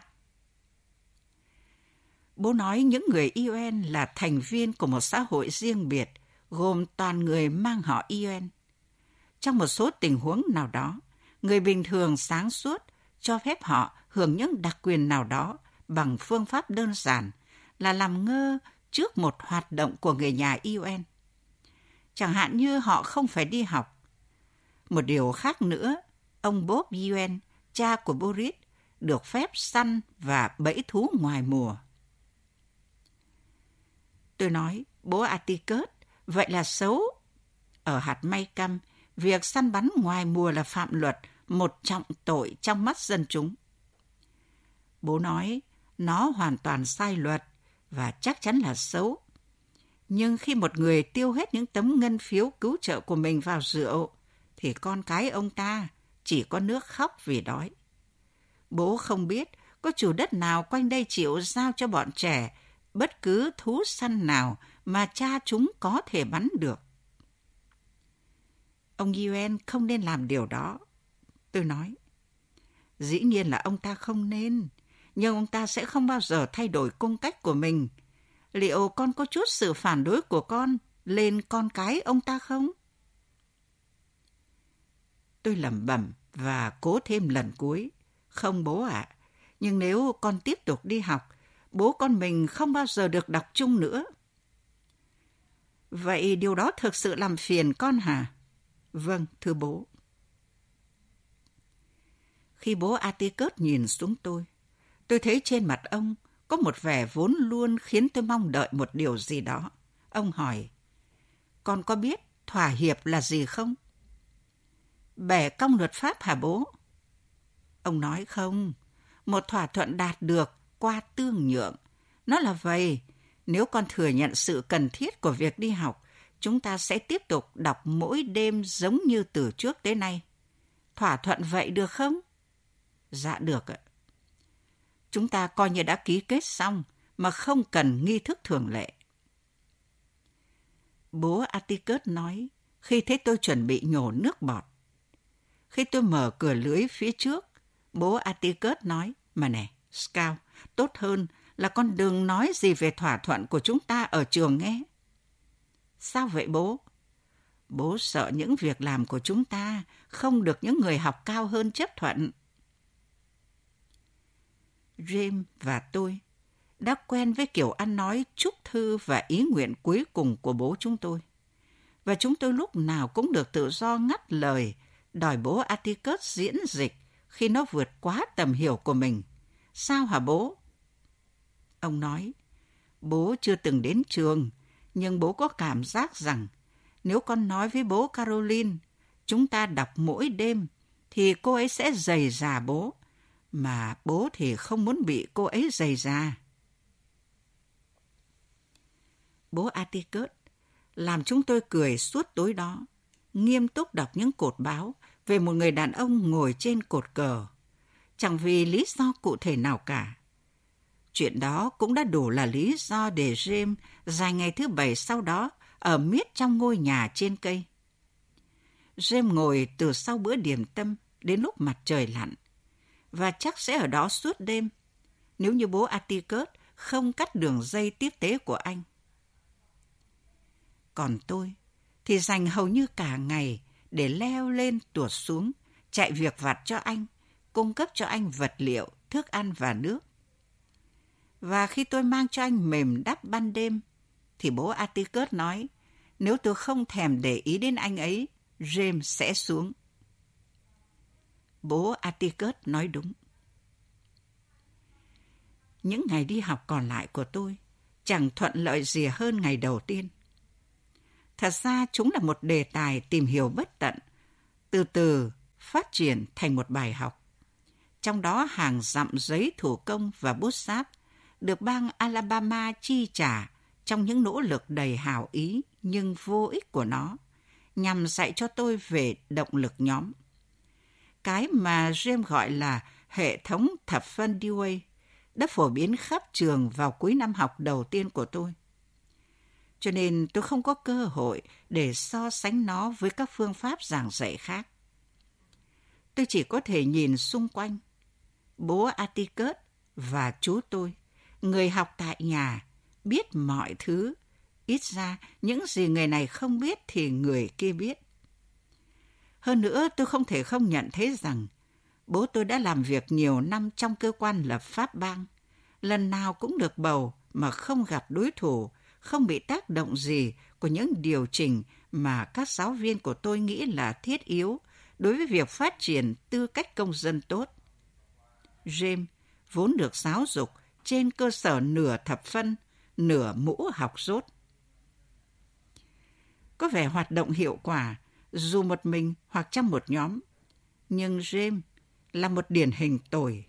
Bố 2.36 2.53
nói 2.53 2.84
những 2.84 3.06
người 3.12 3.32
UN 3.36 3.82
là 3.82 4.12
thành 4.15 4.39
viên 4.39 4.74
của 4.74 4.88
một 4.88 5.01
xã 5.01 5.25
hội 5.29 5.50
riêng 5.50 5.89
biệt, 5.89 6.10
gồm 6.50 6.86
toàn 6.98 7.20
người 7.20 7.50
mang 7.50 7.82
họ 7.82 8.03
UN. 8.10 8.50
Trong 9.39 9.58
một 9.58 9.67
số 9.67 9.89
tình 9.89 10.20
huống 10.20 10.44
nào 10.53 10.67
đó, 10.67 11.00
người 11.41 11.60
bình 11.60 11.84
thường 11.84 12.17
sáng 12.17 12.50
suốt 12.50 12.84
cho 13.20 13.39
phép 13.39 13.63
họ 13.63 13.98
hưởng 14.10 14.38
những 14.38 14.62
đặc 14.62 14.77
quyền 14.82 15.10
nào 15.10 15.24
đó 15.24 15.58
bằng 15.88 16.17
phương 16.20 16.46
pháp 16.46 16.70
đơn 16.70 16.94
giản 16.94 17.32
là 17.79 17.94
làm 17.94 18.25
ngơ 18.25 18.58
trước 18.91 19.17
một 19.17 19.36
hoạt 19.39 19.72
động 19.72 19.96
của 20.00 20.13
người 20.13 20.32
nhà 20.32 20.58
UN. 20.63 21.03
Chẳng 22.18 22.34
hạn 22.34 22.58
như 22.58 22.80
họ 22.80 23.04
không 23.04 23.28
phải 23.28 23.46
đi 23.46 23.64
học, 23.64 23.98
Một 24.90 25.02
điều 25.02 25.32
khác 25.32 25.62
nữa, 25.62 25.96
ông 26.42 26.68
Bob 26.68 26.86
Yuen, 26.92 27.40
cha 27.74 27.96
của 27.96 28.14
Boris, 28.14 28.54
được 29.00 29.26
phép 29.26 29.50
săn 29.54 30.02
và 30.20 30.56
bẫy 30.58 30.84
thú 30.88 31.10
ngoài 31.20 31.42
mùa. 31.42 31.76
Tôi 34.38 34.50
nói, 34.50 34.86
bố 35.04 35.20
Atticus, 35.20 35.84
vậy 36.28 36.50
là 36.50 36.64
xấu. 36.64 37.02
Ở 37.84 38.00
hạt 38.00 38.20
may 38.22 38.46
căm, 38.46 38.80
việc 39.18 39.46
săn 39.46 39.72
bắn 39.72 39.90
ngoài 39.96 40.26
mùa 40.26 40.52
là 40.52 40.64
phạm 40.64 40.90
luật, 40.92 41.20
một 41.48 41.80
trọng 41.84 42.04
tội 42.26 42.56
trong 42.62 42.86
mắt 42.86 43.00
dân 43.00 43.26
chúng. 43.30 43.56
Bố 45.02 45.20
nói, 45.20 45.62
nó 45.98 46.32
hoàn 46.36 46.58
toàn 46.58 46.86
sai 46.86 47.16
luật 47.16 47.44
và 47.92 48.12
chắc 48.12 48.42
chắn 48.42 48.58
là 48.58 48.76
xấu. 48.76 49.18
Nhưng 50.10 50.38
khi 50.38 50.56
một 50.56 50.80
người 50.80 51.04
tiêu 51.04 51.32
hết 51.32 51.54
những 51.54 51.66
tấm 51.66 52.00
ngân 52.00 52.18
phiếu 52.18 52.50
cứu 52.50 52.78
trợ 52.82 53.00
của 53.00 53.16
mình 53.16 53.40
vào 53.40 53.60
rượu, 53.62 54.10
thì 54.58 54.74
con 54.74 55.04
cái 55.04 55.30
ông 55.30 55.50
ta 55.50 55.88
chỉ 56.24 56.44
có 56.44 56.60
nước 56.60 56.86
khóc 56.86 57.18
vì 57.26 57.42
đói. 57.42 57.70
Bố 58.70 58.98
không 58.98 59.28
biết 59.28 59.50
có 59.82 59.92
chủ 59.96 60.14
đất 60.14 60.34
nào 60.34 60.64
quanh 60.64 60.90
đây 60.90 61.06
chịu 61.10 61.42
giao 61.42 61.72
cho 61.76 61.88
bọn 61.88 62.12
trẻ 62.12 62.58
bất 62.94 63.22
cứ 63.22 63.52
thú 63.58 63.84
săn 63.86 64.28
nào 64.28 64.58
mà 64.86 65.06
cha 65.14 65.40
chúng 65.46 65.72
có 65.80 66.02
thể 66.06 66.24
bắn 66.24 66.48
được. 66.60 66.80
Ông 68.98 69.14
Yuen 69.14 69.58
không 69.66 69.88
nên 69.88 70.02
làm 70.02 70.28
điều 70.28 70.46
đó. 70.46 70.80
Tôi 71.52 71.64
nói, 71.64 71.96
dĩ 73.00 73.20
nhiên 73.20 73.50
là 73.50 73.58
ông 73.58 73.78
ta 73.78 73.96
không 73.96 74.30
nên, 74.30 74.68
nhưng 75.16 75.36
ông 75.36 75.48
ta 75.48 75.68
sẽ 75.68 75.86
không 75.86 76.08
bao 76.08 76.20
giờ 76.22 76.46
thay 76.54 76.68
đổi 76.68 76.90
cung 76.90 77.18
cách 77.18 77.42
của 77.42 77.54
mình. 77.54 77.88
Liệu 78.58 78.90
con 78.90 79.14
có 79.14 79.26
chút 79.26 79.44
sự 79.48 79.74
phản 79.74 80.04
đối 80.04 80.22
của 80.22 80.42
con 80.42 80.78
lên 81.06 81.42
con 81.42 81.70
cái 81.70 82.02
ông 82.02 82.22
ta 82.22 82.40
không? 82.40 82.72
Tôi 85.44 85.56
lẩm 85.56 85.86
bẩm 85.86 86.14
và 86.34 86.70
cố 86.82 87.00
thêm 87.06 87.30
lần 87.30 87.52
cuối. 87.58 87.92
Không 88.28 88.64
bố 88.64 88.82
ạ, 88.82 89.08
à, 89.10 89.16
nhưng 89.60 89.80
nếu 89.80 90.14
con 90.22 90.40
tiếp 90.40 90.60
tục 90.66 90.86
đi 90.86 91.00
học, 91.00 91.30
bố 91.72 91.92
con 91.92 92.20
mình 92.20 92.48
không 92.48 92.74
bao 92.74 92.86
giờ 92.88 93.08
được 93.08 93.30
đọc 93.30 93.46
chung 93.54 93.80
nữa. 93.80 94.06
Vậy 95.92 96.36
điều 96.36 96.56
đó 96.56 96.72
thực 96.78 96.96
sự 96.96 97.16
làm 97.16 97.38
phiền 97.38 97.74
con 97.74 97.98
hả? 98.00 98.26
Vâng, 98.94 99.26
thưa 99.42 99.54
bố. 99.54 99.88
Khi 102.56 102.76
bố 102.76 102.94
Atticus 102.94 103.52
nhìn 103.58 103.88
xuống 103.88 104.16
tôi, 104.24 104.46
tôi 105.08 105.20
thấy 105.20 105.42
trên 105.44 105.66
mặt 105.66 105.82
ông 105.84 106.16
có 106.48 106.58
một 106.58 106.82
vẻ 106.82 107.06
vốn 107.06 107.36
luôn 107.39 107.77
khiến 107.77 108.10
tôi 108.10 108.24
mong 108.24 108.51
đợi 108.51 108.70
một 108.72 108.89
điều 108.94 109.18
gì 109.18 109.42
đó. 109.42 109.72
Ông 110.10 110.32
hỏi, 110.32 110.70
con 111.63 111.84
có 111.84 111.96
biết 111.96 112.20
thỏa 112.48 112.68
hiệp 112.68 113.06
là 113.06 113.22
gì 113.22 113.46
không? 113.46 113.74
Bẻ 115.16 115.50
cong 115.50 115.77
luật 115.77 115.94
pháp 115.94 116.22
hả 116.22 116.36
bố? 116.36 116.63
Ông 117.84 118.00
nói 118.00 118.25
không, 118.25 118.74
một 119.25 119.48
thỏa 119.48 119.68
thuận 119.68 119.98
đạt 119.98 120.22
được 120.22 120.51
qua 120.80 121.00
tương 121.16 121.48
nhượng. 121.48 121.75
Nó 122.25 122.39
là 122.39 122.54
vậy, 122.54 123.01
nếu 123.46 123.66
con 123.66 123.86
thừa 123.89 124.08
nhận 124.08 124.36
sự 124.36 124.63
cần 124.68 124.89
thiết 124.94 125.22
của 125.22 125.32
việc 125.32 125.60
đi 125.60 125.70
học, 125.70 126.04
chúng 126.39 126.60
ta 126.60 126.77
sẽ 126.77 127.00
tiếp 127.00 127.22
tục 127.27 127.50
đọc 127.56 127.77
mỗi 127.84 128.24
đêm 128.24 128.63
giống 128.66 129.00
như 129.06 129.24
từ 129.24 129.51
trước 129.58 129.77
tới 129.84 129.96
nay. 129.96 130.22
Thỏa 130.96 131.18
thuận 131.18 131.44
vậy 131.44 131.70
được 131.70 131.92
không? 131.92 132.20
Dạ 133.12 133.39
được 133.39 133.68
ạ. 133.68 133.77
Chúng 135.12 135.28
ta 135.28 135.48
coi 135.48 135.70
như 135.70 135.84
đã 135.84 135.96
ký 135.96 136.20
kết 136.20 136.44
xong 136.44 136.84
mà 137.18 137.32
không 137.32 137.64
cần 137.64 138.06
nghi 138.06 138.20
thức 138.20 138.40
thường 138.44 138.68
lệ. 138.68 138.94
Bố 141.12 141.40
Atticus 141.40 142.02
nói 142.06 142.48
khi 142.82 143.02
thấy 143.02 143.18
tôi 143.18 143.38
chuẩn 143.38 143.68
bị 143.68 143.82
nhổ 143.84 144.12
nước 144.12 144.42
bọt. 144.42 144.64
Khi 145.70 145.84
tôi 145.84 146.02
mở 146.02 146.32
cửa 146.40 146.54
lưới 146.54 146.88
phía 146.92 147.12
trước, 147.12 147.46
bố 147.94 148.14
Atticus 148.14 148.78
nói, 148.84 149.14
mà 149.36 149.50
nè, 149.50 149.68
Scout, 149.92 150.38
tốt 150.76 150.92
hơn 150.98 151.28
là 151.58 151.70
con 151.70 151.98
đừng 151.98 152.28
nói 152.28 152.52
gì 152.56 152.74
về 152.74 152.92
thỏa 152.92 153.18
thuận 153.18 153.48
của 153.48 153.60
chúng 153.60 153.80
ta 153.80 154.04
ở 154.04 154.24
trường 154.24 154.58
nghe. 154.58 154.82
Sao 156.00 156.28
vậy 156.28 156.48
bố? 156.48 156.80
Bố 157.70 157.98
sợ 157.98 158.32
những 158.34 158.56
việc 158.56 158.82
làm 158.82 159.06
của 159.06 159.20
chúng 159.20 159.46
ta 159.46 159.84
không 160.08 160.44
được 160.44 160.58
những 160.62 160.80
người 160.82 160.98
học 160.98 161.26
cao 161.26 161.46
hơn 161.46 161.72
chấp 161.72 161.90
thuận. 161.96 162.32
James 164.98 165.44
và 165.62 165.80
tôi 165.80 166.20
đã 166.80 166.96
quen 167.08 167.34
với 167.34 167.46
kiểu 167.46 167.72
ăn 167.72 167.96
nói 167.96 168.25
chúc 168.36 168.54
thư 168.63 168.98
và 169.06 169.24
ý 169.27 169.46
nguyện 169.51 169.74
cuối 169.82 170.06
cùng 170.13 170.38
của 170.42 170.54
bố 170.54 170.75
chúng 170.80 170.98
tôi. 170.98 171.20
Và 172.06 172.16
chúng 172.16 172.36
tôi 172.36 172.54
lúc 172.54 172.75
nào 172.75 173.08
cũng 173.08 173.32
được 173.32 173.51
tự 173.51 173.70
do 173.70 173.98
ngắt 173.98 174.34
lời, 174.34 174.75
đòi 175.13 175.38
bố 175.38 175.58
Atticus 175.58 176.38
diễn 176.38 176.56
dịch 176.68 176.94
khi 177.27 177.50
nó 177.50 177.66
vượt 177.72 177.89
quá 178.01 178.25
tầm 178.36 178.54
hiểu 178.54 178.75
của 178.75 178.94
mình. 178.94 179.22
Sao 179.74 180.06
hả 180.06 180.20
bố? 180.20 180.58
Ông 181.80 182.00
nói, 182.00 182.32
bố 183.01 183.36
chưa 183.42 183.56
từng 183.56 183.82
đến 183.82 184.01
trường, 184.10 184.50
nhưng 184.94 185.20
bố 185.20 185.34
có 185.34 185.48
cảm 185.48 185.84
giác 185.84 186.16
rằng 186.16 186.48
nếu 187.04 187.20
con 187.20 187.48
nói 187.48 187.70
với 187.70 187.84
bố 187.84 188.08
Caroline, 188.08 188.72
chúng 189.25 189.48
ta 189.48 189.66
đọc 189.66 189.89
mỗi 189.96 190.30
đêm, 190.30 190.68
thì 191.12 191.34
cô 191.34 191.54
ấy 191.54 191.68
sẽ 191.68 191.92
dày 191.92 192.30
già 192.30 192.60
bố, 192.60 192.94
mà 193.51 193.96
bố 194.06 194.30
thì 194.34 194.56
không 194.56 194.86
muốn 194.86 195.00
bị 195.06 195.27
cô 195.34 195.44
ấy 195.44 195.70
dày 195.74 195.96
ra. 195.96 196.38
Bố 199.51 199.66
Atticus 199.66 200.30
làm 200.96 201.24
chúng 201.24 201.44
tôi 201.44 201.62
cười 201.70 201.98
suốt 201.98 202.27
tối 202.36 202.54
đó, 202.54 202.86
nghiêm 203.34 203.68
túc 203.68 203.94
đọc 203.94 204.10
những 204.13 204.32
cột 204.32 204.56
báo 204.58 204.96
về 205.27 205.39
một 205.39 205.51
người 205.51 205.72
đàn 205.72 205.92
ông 205.92 206.32
ngồi 206.32 206.56
trên 206.60 206.84
cột 206.84 207.06
cờ, 207.13 207.46
chẳng 208.18 208.38
vì 208.38 208.66
lý 208.66 208.86
do 208.98 209.13
cụ 209.22 209.38
thể 209.38 209.56
nào 209.56 209.77
cả. 209.77 210.18
Chuyện 211.13 211.39
đó 211.39 211.70
cũng 211.70 211.94
đã 211.94 212.04
đủ 212.04 212.30
là 212.30 212.46
lý 212.46 212.75
do 212.80 213.10
để 213.10 213.34
James 213.34 213.75
dành 214.06 214.38
ngày 214.38 214.51
thứ 214.51 214.68
bảy 214.68 214.96
sau 214.96 215.22
đó 215.22 215.50
ở 215.80 215.98
miết 215.98 216.36
trong 216.36 216.58
ngôi 216.58 216.77
nhà 216.77 217.12
trên 217.13 217.36
cây. 217.36 217.63
James 218.98 219.34
ngồi 219.34 219.68
từ 219.77 219.94
sau 219.94 220.18
bữa 220.18 220.36
điểm 220.36 220.66
tâm 220.66 220.96
đến 221.22 221.42
lúc 221.42 221.62
mặt 221.62 221.77
trời 221.86 222.08
lặn, 222.08 222.34
và 223.12 223.32
chắc 223.32 223.60
sẽ 223.60 223.78
ở 223.78 223.88
đó 223.88 224.10
suốt 224.10 224.40
đêm, 224.40 224.70
nếu 225.40 225.54
như 225.54 225.68
bố 225.68 225.84
Atticus 225.84 226.48
không 226.76 227.14
cắt 227.14 227.36
đường 227.36 227.62
dây 227.64 227.92
tiếp 227.92 228.14
tế 228.20 228.38
của 228.38 228.56
anh. 228.56 228.82
Còn 230.94 231.18
tôi 231.28 231.54
thì 232.06 232.20
dành 232.20 232.48
hầu 232.48 232.68
như 232.68 232.88
cả 232.88 233.18
ngày 233.18 233.62
để 233.92 234.10
leo 234.10 234.50
lên 234.50 234.80
tuột 234.94 235.12
xuống, 235.12 235.52
chạy 235.92 236.12
việc 236.12 236.36
vặt 236.40 236.60
cho 236.66 236.78
anh, 236.78 237.06
cung 237.54 237.74
cấp 237.74 237.90
cho 237.94 238.06
anh 238.06 238.32
vật 238.32 238.54
liệu, 238.58 238.90
thức 239.10 239.28
ăn 239.28 239.54
và 239.54 239.74
nước. 239.74 240.00
Và 241.42 241.68
khi 241.68 241.84
tôi 241.84 242.04
mang 242.04 242.28
cho 242.28 242.42
anh 242.42 242.70
mềm 242.70 243.04
đắp 243.04 243.24
ban 243.24 243.54
đêm, 243.54 243.82
thì 244.40 244.50
bố 244.50 244.68
Atticus 244.68 245.28
nói, 245.32 245.68
nếu 246.20 246.38
tôi 246.38 246.56
không 246.56 246.86
thèm 246.86 247.22
để 247.22 247.42
ý 247.44 247.58
đến 247.58 247.76
anh 247.76 247.98
ấy, 247.98 248.28
James 248.60 249.02
sẽ 249.02 249.34
xuống. 249.34 249.72
Bố 251.62 251.96
Atticus 252.02 252.54
nói 252.66 252.88
đúng. 252.88 253.14
Những 255.84 256.04
ngày 256.10 256.26
đi 256.26 256.40
học 256.40 256.64
còn 256.68 256.88
lại 256.88 257.08
của 257.08 257.24
tôi 257.24 257.58
chẳng 258.04 258.30
thuận 258.36 258.52
lợi 258.56 258.84
gì 258.84 259.06
hơn 259.06 259.42
ngày 259.42 259.58
đầu 259.58 259.80
tiên. 259.80 260.08
Thật 261.38 261.54
ra 261.54 261.86
chúng 261.92 262.10
là 262.14 262.20
một 262.20 262.38
đề 262.42 262.64
tài 262.64 263.00
tìm 263.00 263.26
hiểu 263.26 263.50
bất 263.50 263.80
tận, 263.80 263.94
từ 264.72 264.84
từ 264.84 265.32
phát 265.60 265.88
triển 265.92 266.26
thành 266.36 266.56
một 266.56 266.70
bài 266.70 266.94
học. 266.94 267.22
Trong 268.02 268.22
đó 268.22 268.48
hàng 268.52 268.80
dặm 268.82 269.10
giấy 269.14 269.52
thủ 269.58 269.76
công 269.76 270.12
và 270.20 270.34
bút 270.34 270.52
sáp 270.52 270.90
được 271.42 271.62
bang 271.62 271.90
Alabama 271.98 272.72
chi 272.82 273.08
trả 273.14 273.52
trong 273.86 274.06
những 274.06 274.24
nỗ 274.24 274.42
lực 274.42 274.70
đầy 274.70 274.98
hào 274.98 275.30
ý 275.32 275.62
nhưng 275.82 276.16
vô 276.24 276.50
ích 276.54 276.72
của 276.72 276.86
nó, 276.86 277.18
nhằm 277.76 278.08
dạy 278.08 278.34
cho 278.36 278.48
tôi 278.48 278.78
về 278.78 279.16
động 279.30 279.50
lực 279.52 279.74
nhóm. 279.78 280.12
Cái 281.24 281.48
mà 281.48 281.92
James 281.92 282.24
gọi 282.24 282.52
là 282.52 282.84
hệ 283.08 283.38
thống 283.38 283.70
thập 283.88 284.04
phân 284.04 284.40
Dewey 284.40 284.80
đã 285.36 285.48
phổ 285.50 285.70
biến 285.70 285.96
khắp 285.96 286.24
trường 286.34 286.70
vào 286.70 286.92
cuối 286.92 287.16
năm 287.16 287.34
học 287.34 287.60
đầu 287.60 287.84
tiên 287.84 288.10
của 288.10 288.26
tôi. 288.26 288.54
Cho 289.80 289.92
nên 289.92 290.28
tôi 290.34 290.42
không 290.42 290.64
có 290.64 290.74
cơ 290.74 291.06
hội 291.06 291.42
để 291.70 291.94
so 291.94 292.30
sánh 292.30 292.66
nó 292.66 292.94
với 293.00 293.10
các 293.10 293.30
phương 293.34 293.54
pháp 293.54 293.84
giảng 293.84 294.10
dạy 294.12 294.38
khác. 294.38 294.68
Tôi 296.16 296.26
chỉ 296.26 296.44
có 296.44 296.60
thể 296.60 296.86
nhìn 296.86 297.18
xung 297.18 297.48
quanh. 297.48 297.78
Bố 298.58 298.84
Atticus 298.84 299.56
và 299.96 300.34
chú 300.42 300.60
tôi– 300.70 300.94
người 301.42 301.70
học 301.70 301.94
tại 301.98 302.16
nhà 302.20 302.66
biết 303.04 303.36
mọi 303.36 303.76
thứ. 303.80 304.14
Ít 304.66 304.84
ra, 304.84 305.18
những 305.42 305.66
gì 305.68 305.88
người 305.88 306.08
này 306.08 306.28
không 306.28 306.60
biết 306.60 306.80
thì 306.88 307.10
người 307.10 307.50
kia 307.58 307.74
biết. 307.74 308.00
Hơn 309.39 309.62
nữa, 309.62 309.88
tôi 309.98 310.08
không 310.08 310.25
thể 310.25 310.44
không 310.44 310.70
nhận 310.70 310.89
thấy 310.91 311.15
rằng 311.22 311.48
bố 312.08 312.25
tôi 312.25 312.46
đã 312.46 312.60
làm 312.60 312.84
việc 312.84 313.06
nhiều 313.10 313.41
năm 313.41 313.70
trong 313.75 313.96
cơ 313.96 314.12
quan 314.20 314.44
lập 314.44 314.62
pháp 314.62 314.96
bang. 314.96 315.25
Lần 315.82 316.10
nào 316.10 316.34
cũng 316.34 316.58
được 316.58 316.77
bầu 316.77 317.13
mà 317.34 317.51
không 317.51 317.84
gặp 317.88 318.06
đối 318.10 318.32
thủ, 318.32 318.72
không 319.00 319.27
bị 319.27 319.39
tác 319.39 319.70
động 319.70 319.98
gì 319.98 320.34
của 320.60 320.67
những 320.67 320.94
điều 321.01 321.25
chỉnh 321.25 321.63
mà 321.91 322.25
các 322.25 322.50
giáo 322.50 322.72
viên 322.72 323.00
của 323.00 323.13
tôi 323.13 323.39
nghĩ 323.39 323.65
là 323.65 323.94
thiết 323.94 324.25
yếu 324.25 324.62
đối 325.00 325.17
với 325.17 325.27
việc 325.27 325.50
phát 325.50 325.79
triển 325.79 326.15
tư 326.29 326.48
cách 326.48 326.75
công 326.75 326.94
dân 326.94 327.22
tốt. 327.22 327.50
James 328.65 329.06
vốn 329.51 329.77
được 329.77 329.96
giáo 329.96 330.25
dục 330.27 330.50
trên 330.84 331.12
cơ 331.12 331.32
sở 331.32 331.60
nửa 331.60 331.98
thập 332.06 332.25
phân, 332.25 332.56
nửa 332.98 333.34
mũ 333.34 333.70
học 333.74 334.00
rốt. 334.00 334.24
Có 336.58 336.70
vẻ 336.70 336.86
hoạt 336.86 337.12
động 337.12 337.32
hiệu 337.32 337.60
quả 337.63 337.96
dù 338.31 338.63
một 338.63 338.86
mình 338.86 339.13
hoặc 339.27 339.48
trong 339.51 339.67
một 339.67 339.84
nhóm. 339.88 340.19
Nhưng 340.89 341.19
James 341.19 341.62
là 342.13 342.29
một 342.29 342.46
điển 342.50 342.72
hình 342.72 343.00
tồi. 343.10 343.46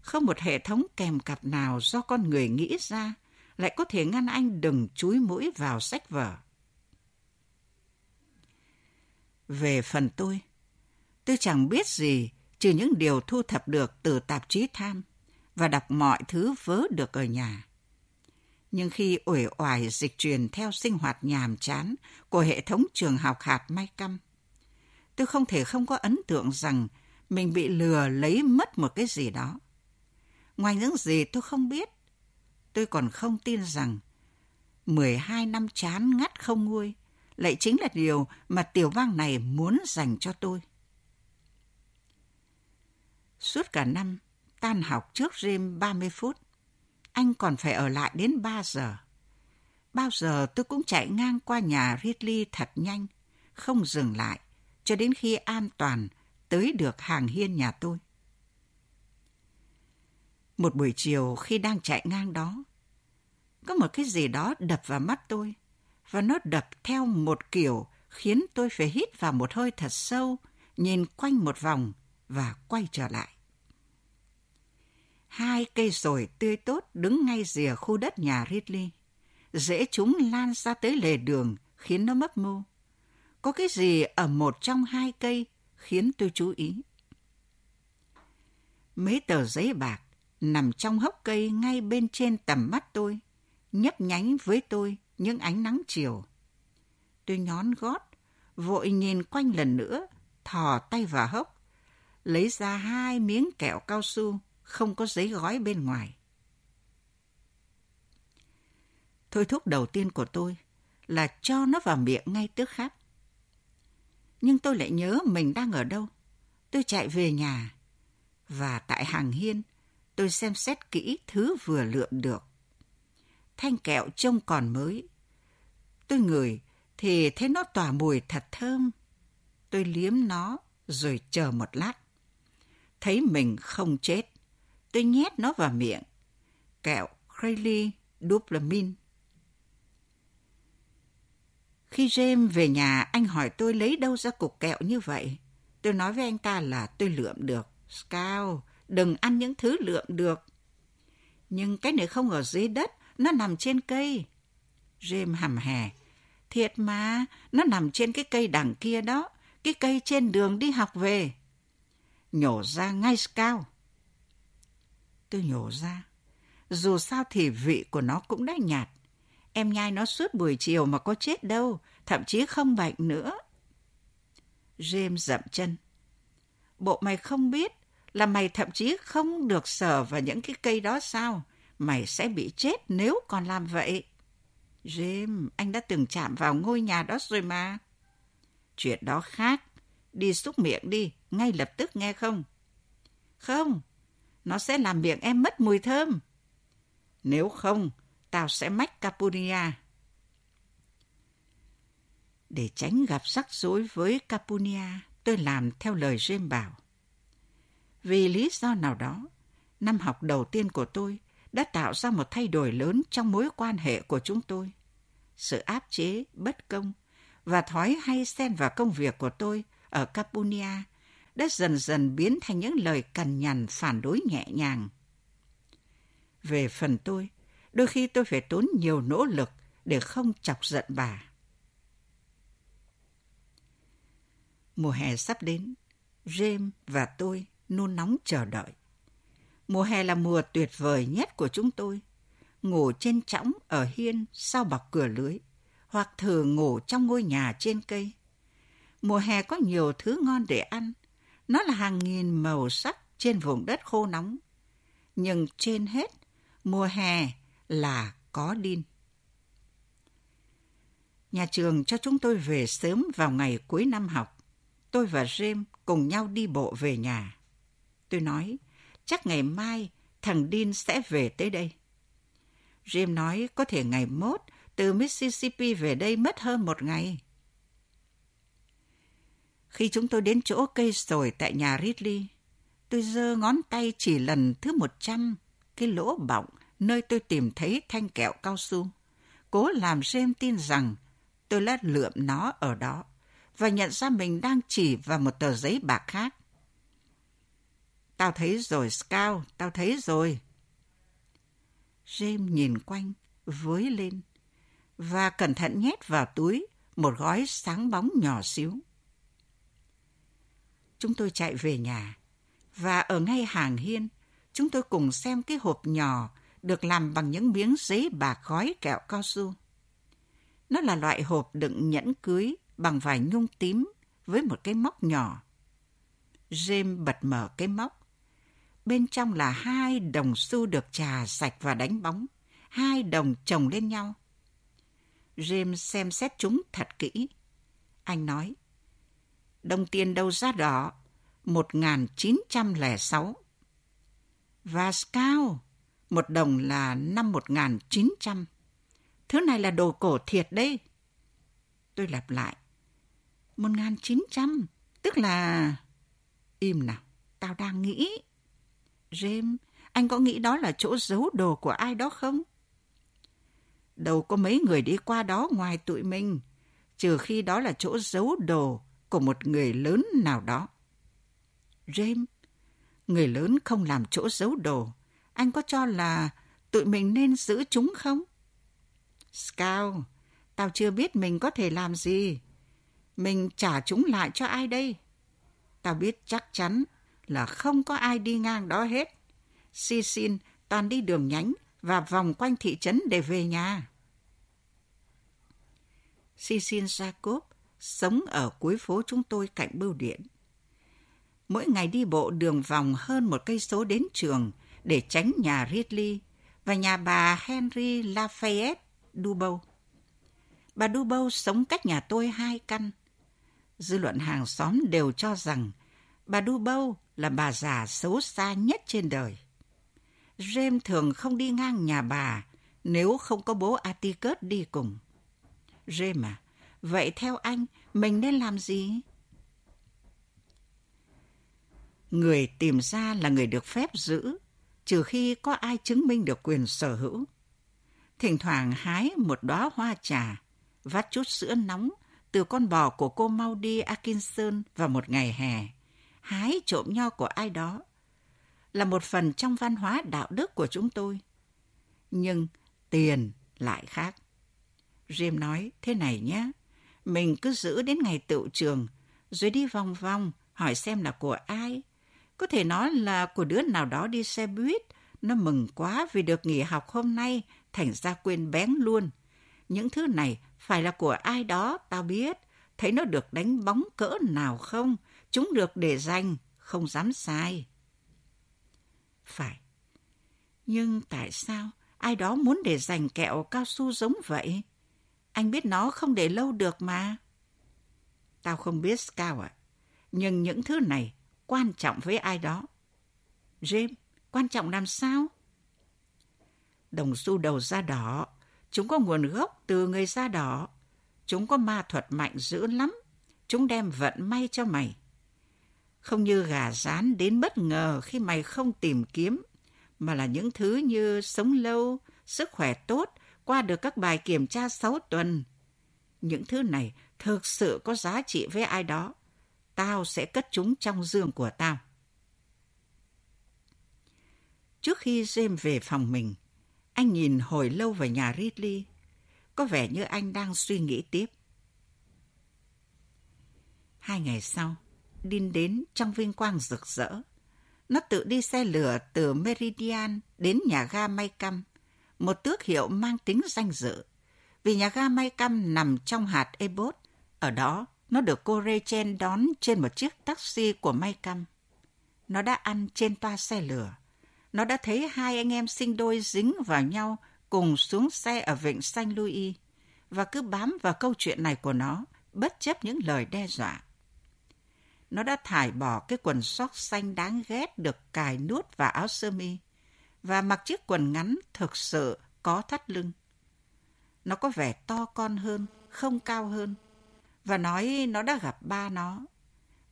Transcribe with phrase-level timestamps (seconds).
[0.00, 3.14] Không một hệ thống kèm cặp nào do con người nghĩ ra
[3.58, 6.36] lại có thể ngăn anh đừng chúi mũi vào sách vở.
[9.48, 10.40] Về phần tôi,
[11.24, 15.02] tôi chẳng biết gì trừ những điều thu thập được từ tạp chí tham
[15.56, 17.67] và đọc mọi thứ vớ được ở nhà.
[18.72, 21.94] Nhưng khi uể oải dịch truyền theo sinh hoạt nhàm chán
[22.28, 24.18] của hệ thống trường học hạt may căm,
[25.16, 26.88] tôi không thể không có ấn tượng rằng
[27.30, 29.58] mình bị lừa lấy mất một cái gì đó.
[30.56, 31.88] Ngoài những gì tôi không biết,
[32.72, 33.98] tôi còn không tin rằng
[34.86, 36.94] 12 năm chán ngắt không nguôi
[37.36, 40.60] lại chính là điều mà tiểu bang này muốn dành cho tôi.
[43.40, 44.18] Suốt cả năm,
[44.60, 46.36] tan học trước rêm 30 phút,
[47.18, 48.96] anh còn phải ở lại đến 3 giờ.
[49.92, 53.06] Bao giờ tôi cũng chạy ngang qua nhà Ridley thật nhanh,
[53.52, 54.40] không dừng lại,
[54.84, 56.08] cho đến khi an toàn
[56.48, 57.98] tới được hàng hiên nhà tôi.
[60.56, 62.64] Một buổi chiều khi đang chạy ngang đó,
[63.66, 65.54] có một cái gì đó đập vào mắt tôi,
[66.10, 70.36] và nó đập theo một kiểu khiến tôi phải hít vào một hơi thật sâu,
[70.76, 71.92] nhìn quanh một vòng
[72.28, 73.37] và quay trở lại.
[75.28, 78.90] Hai cây sồi tươi tốt đứng ngay rìa khu đất nhà Ridley.
[79.52, 82.62] dễ chúng lan ra tới lề đường khiến nó mấp mô.
[83.42, 86.76] Có cái gì ở một trong hai cây khiến tôi chú ý.
[88.96, 90.00] Mấy tờ giấy bạc
[90.40, 93.18] nằm trong hốc cây ngay bên trên tầm mắt tôi,
[93.72, 96.24] nhấp nhánh với tôi những ánh nắng chiều.
[97.26, 98.10] Tôi nhón gót,
[98.56, 100.06] vội nhìn quanh lần nữa,
[100.44, 101.62] thò tay vào hốc,
[102.24, 106.14] lấy ra hai miếng kẹo cao su không có giấy gói bên ngoài.
[109.30, 110.56] Thôi thúc đầu tiên của tôi
[111.06, 112.94] là cho nó vào miệng ngay tức khắc.
[114.40, 116.06] Nhưng tôi lại nhớ mình đang ở đâu.
[116.70, 117.74] Tôi chạy về nhà.
[118.48, 119.62] Và tại hàng hiên,
[120.16, 122.42] tôi xem xét kỹ thứ vừa lượm được.
[123.56, 125.08] Thanh kẹo trông còn mới.
[126.08, 126.60] Tôi ngửi
[126.96, 128.90] thì thấy nó tỏa mùi thật thơm.
[129.70, 131.92] Tôi liếm nó rồi chờ một lát.
[133.00, 134.37] Thấy mình không chết.
[134.92, 136.02] Tôi nhét nó vào miệng.
[136.82, 137.06] Kẹo
[137.38, 138.94] Crayly dublamin
[141.90, 145.36] Khi James về nhà, anh hỏi tôi lấy đâu ra cục kẹo như vậy.
[145.82, 147.66] Tôi nói với anh ta là tôi lượm được.
[147.88, 150.44] Scout, đừng ăn những thứ lượm được.
[151.50, 154.24] Nhưng cái này không ở dưới đất, nó nằm trên cây.
[155.00, 155.90] James hầm hè.
[156.50, 159.28] Thiệt mà, nó nằm trên cái cây đằng kia đó,
[159.64, 161.32] cái cây trên đường đi học về.
[162.32, 163.60] Nhổ ra ngay Scout.
[165.30, 166.04] Tôi nhổ ra.
[166.70, 168.88] Dù sao thì vị của nó cũng đã nhạt.
[169.52, 173.38] Em nhai nó suốt buổi chiều mà có chết đâu, thậm chí không bệnh nữa.
[174.78, 175.76] James dậm chân.
[176.78, 177.72] Bộ mày không biết
[178.12, 181.42] là mày thậm chí không được sờ vào những cái cây đó sao?
[181.78, 184.04] Mày sẽ bị chết nếu còn làm vậy.
[184.84, 187.78] James, anh đã từng chạm vào ngôi nhà đó rồi mà.
[188.76, 189.64] Chuyện đó khác.
[190.12, 192.44] Đi xúc miệng đi, ngay lập tức nghe không?
[193.38, 193.80] Không,
[194.48, 196.20] nó sẽ làm miệng em mất mùi thơm.
[197.24, 197.90] Nếu không,
[198.30, 199.72] tao sẽ mách Capunia.
[202.50, 204.84] Để tránh gặp rắc rối với Capunia,
[205.24, 206.70] tôi làm theo lời Jim bảo.
[208.02, 209.28] Vì lý do nào đó,
[209.80, 211.18] năm học đầu tiên của tôi
[211.52, 214.70] đã tạo ra một thay đổi lớn trong mối quan hệ của chúng tôi.
[215.36, 216.92] Sự áp chế, bất công
[217.44, 220.68] và thói hay xen vào công việc của tôi ở Capunia
[221.38, 224.88] đã dần dần biến thành những lời cằn nhằn phản đối nhẹ nhàng.
[226.42, 227.28] Về phần tôi,
[227.72, 229.50] đôi khi tôi phải tốn nhiều nỗ lực
[229.84, 231.22] để không chọc giận bà.
[234.76, 235.74] Mùa hè sắp đến,
[236.26, 238.72] James và tôi nôn nóng chờ đợi.
[239.68, 242.00] Mùa hè là mùa tuyệt vời nhất của chúng tôi.
[242.62, 245.38] Ngủ trên trõng ở hiên sau bọc cửa lưới,
[245.88, 248.12] hoặc thử ngủ trong ngôi nhà trên cây.
[249.02, 250.92] Mùa hè có nhiều thứ ngon để ăn.
[251.48, 254.36] Nó là hàng nghìn màu sắc trên vùng đất khô nóng.
[255.16, 256.10] Nhưng trên hết,
[256.64, 257.28] mùa hè
[257.68, 258.82] là có đin.
[261.32, 264.38] Nhà trường cho chúng tôi về sớm vào ngày cuối năm học.
[264.90, 267.36] Tôi và James cùng nhau đi bộ về nhà.
[268.08, 268.58] Tôi nói,
[269.04, 269.90] chắc ngày mai
[270.22, 271.70] thằng Dean sẽ về tới đây.
[272.86, 274.40] James nói có thể ngày mốt
[274.76, 277.18] từ Mississippi về đây mất hơn một ngày.
[279.68, 282.26] Khi chúng tôi đến chỗ cây sồi tại nhà Ridley,
[282.88, 285.36] tôi giơ ngón tay chỉ lần thứ 100
[285.76, 286.46] cái lỗ bọng
[286.78, 288.88] nơi tôi tìm thấy thanh kẹo cao su.
[289.50, 290.96] Cố làm James tin rằng
[291.48, 293.04] tôi đã lượm nó ở đó
[293.58, 296.34] và nhận ra mình đang chỉ vào một tờ giấy bạc khác.
[298.16, 300.38] Tao thấy rồi, Scout, tao thấy rồi.
[302.06, 303.12] James nhìn quanh,
[303.46, 304.20] với lên
[304.98, 308.72] và cẩn thận nhét vào túi một gói sáng bóng nhỏ xíu.
[310.98, 312.16] Chúng tôi chạy về nhà
[312.76, 314.08] và ở ngay hàng hiên,
[314.52, 316.30] chúng tôi cùng xem cái hộp nhỏ
[316.62, 319.54] được làm bằng những miếng giấy bạc gói kẹo cao su.
[320.70, 323.92] Nó là loại hộp đựng nhẫn cưới bằng vải nhung tím
[324.26, 325.42] với một cái móc nhỏ.
[326.50, 328.06] James bật mở cái móc.
[328.86, 332.26] Bên trong là hai đồng xu được trà sạch và đánh bóng.
[332.68, 334.14] Hai đồng chồng lên nhau.
[335.36, 337.28] James xem xét chúng thật kỹ.
[338.04, 338.54] Anh nói,
[339.62, 340.92] đồng tiền đầu ra đỏ,
[341.44, 343.36] 1906.
[344.64, 345.60] Và cao
[346.10, 348.46] một đồng là năm 1900.
[349.28, 350.78] Thứ này là đồ cổ thiệt đấy.
[351.94, 352.56] Tôi lặp lại.
[353.56, 354.66] 1900,
[355.02, 355.74] tức là...
[356.58, 357.00] Im nào,
[357.40, 358.08] tao đang nghĩ.
[359.10, 359.56] James,
[359.92, 362.42] anh có nghĩ đó là chỗ giấu đồ của ai đó không?
[363.96, 366.40] Đâu có mấy người đi qua đó ngoài tụi mình,
[366.96, 370.68] trừ khi đó là chỗ giấu đồ của một người lớn nào đó.
[371.86, 372.24] James,
[373.06, 374.88] người lớn không làm chỗ giấu đồ.
[375.32, 376.30] Anh có cho là
[376.70, 378.22] tụi mình nên giữ chúng không?
[379.32, 379.94] Scout,
[380.56, 382.40] tao chưa biết mình có thể làm gì.
[383.16, 384.94] Mình trả chúng lại cho ai đây?
[385.82, 386.84] Tao biết chắc chắn
[387.26, 389.14] là không có ai đi ngang đó hết.
[389.72, 393.88] Si xin toàn đi đường nhánh và vòng quanh thị trấn để về nhà.
[396.36, 397.40] Sisin Jacob
[397.80, 400.20] sống ở cuối phố chúng tôi cạnh bưu điện.
[401.48, 404.50] Mỗi ngày đi bộ đường vòng hơn một cây số đến trường
[404.84, 406.18] để tránh nhà Ridley
[406.64, 408.74] và nhà bà Henry Lafayette
[409.14, 409.58] Dubow.
[410.74, 412.90] Bà Dubow sống cách nhà tôi hai căn.
[413.78, 415.70] Dư luận hàng xóm đều cho rằng
[416.26, 419.38] bà Dubow là bà già xấu xa nhất trên đời.
[420.38, 422.44] James thường không đi ngang nhà bà
[422.84, 424.98] nếu không có bố Atticus đi cùng.
[425.86, 426.40] James à,
[426.82, 429.00] vậy theo anh, mình nên làm gì?
[432.10, 434.38] Người tìm ra là người được phép giữ,
[434.84, 437.24] trừ khi có ai chứng minh được quyền sở hữu.
[438.18, 440.42] Thỉnh thoảng hái một đóa hoa trà,
[440.84, 441.90] vắt chút sữa nóng
[442.32, 445.66] từ con bò của cô Maudie Atkinson vào một ngày hè,
[446.20, 447.82] hái trộm nho của ai đó,
[448.72, 451.20] là một phần trong văn hóa đạo đức của chúng tôi.
[452.10, 452.46] Nhưng
[452.90, 454.16] tiền lại khác.
[455.08, 456.50] Jim nói thế này nhé,
[457.08, 458.86] mình cứ giữ đến ngày tựu trường,
[459.30, 461.82] rồi đi vòng vòng, hỏi xem là của ai.
[462.36, 464.82] Có thể nói là của đứa nào đó đi xe buýt,
[465.22, 467.42] nó mừng quá vì được nghỉ học hôm nay,
[467.72, 469.10] thành ra quên bén luôn.
[469.68, 472.36] Những thứ này phải là của ai đó, tao biết.
[472.78, 474.96] Thấy nó được đánh bóng cỡ nào không?
[475.30, 477.66] Chúng được để dành, không dám sai.
[479.24, 479.60] Phải.
[480.66, 484.62] Nhưng tại sao ai đó muốn để dành kẹo cao su giống vậy?
[485.38, 487.16] Anh biết nó không để lâu được mà.
[488.42, 489.52] Tao không biết Scout ạ.
[490.12, 491.14] Nhưng những thứ này
[491.46, 492.62] quan trọng với ai đó.
[493.62, 493.94] James,
[494.30, 495.26] quan trọng làm sao?
[496.90, 498.26] Đồng xu đầu da đỏ,
[498.70, 500.68] chúng có nguồn gốc từ người da đỏ.
[501.26, 502.94] Chúng có ma thuật mạnh dữ lắm.
[503.48, 504.96] Chúng đem vận may cho mày.
[506.00, 509.42] Không như gà rán đến bất ngờ khi mày không tìm kiếm,
[509.98, 513.14] mà là những thứ như sống lâu, sức khỏe tốt,
[513.48, 515.44] qua được các bài kiểm tra 6 tuần.
[516.20, 519.14] Những thứ này thực sự có giá trị với ai đó.
[519.74, 521.78] Tao sẽ cất chúng trong giường của tao.
[524.80, 526.34] Trước khi James về phòng mình,
[526.92, 528.84] anh nhìn hồi lâu vào nhà Ridley.
[529.54, 531.26] Có vẻ như anh đang suy nghĩ tiếp.
[533.98, 534.74] Hai ngày sau,
[535.22, 537.20] Dean đến trong vinh quang rực rỡ.
[537.88, 541.62] Nó tự đi xe lửa từ Meridian đến nhà ga May Căm
[542.18, 544.04] một tước hiệu mang tính danh dự.
[544.64, 546.96] Vì nhà ga May Căm nằm trong hạt Ebot,
[547.40, 551.44] ở đó nó được cô Rachel đón trên một chiếc taxi của May Căm.
[552.28, 553.94] Nó đã ăn trên toa xe lửa.
[554.52, 557.16] Nó đã thấy hai anh em sinh đôi dính vào nhau
[557.50, 559.54] cùng xuống xe ở vịnh Saint Louis
[560.10, 563.82] và cứ bám vào câu chuyện này của nó bất chấp những lời đe dọa.
[565.10, 569.08] Nó đã thải bỏ cái quần sóc xanh đáng ghét được cài nút vào áo
[569.08, 569.56] sơ mi
[570.22, 573.12] và mặc chiếc quần ngắn thực sự có thắt lưng.
[574.24, 576.74] Nó có vẻ to con hơn, không cao hơn,
[577.44, 579.24] và nói nó đã gặp ba nó.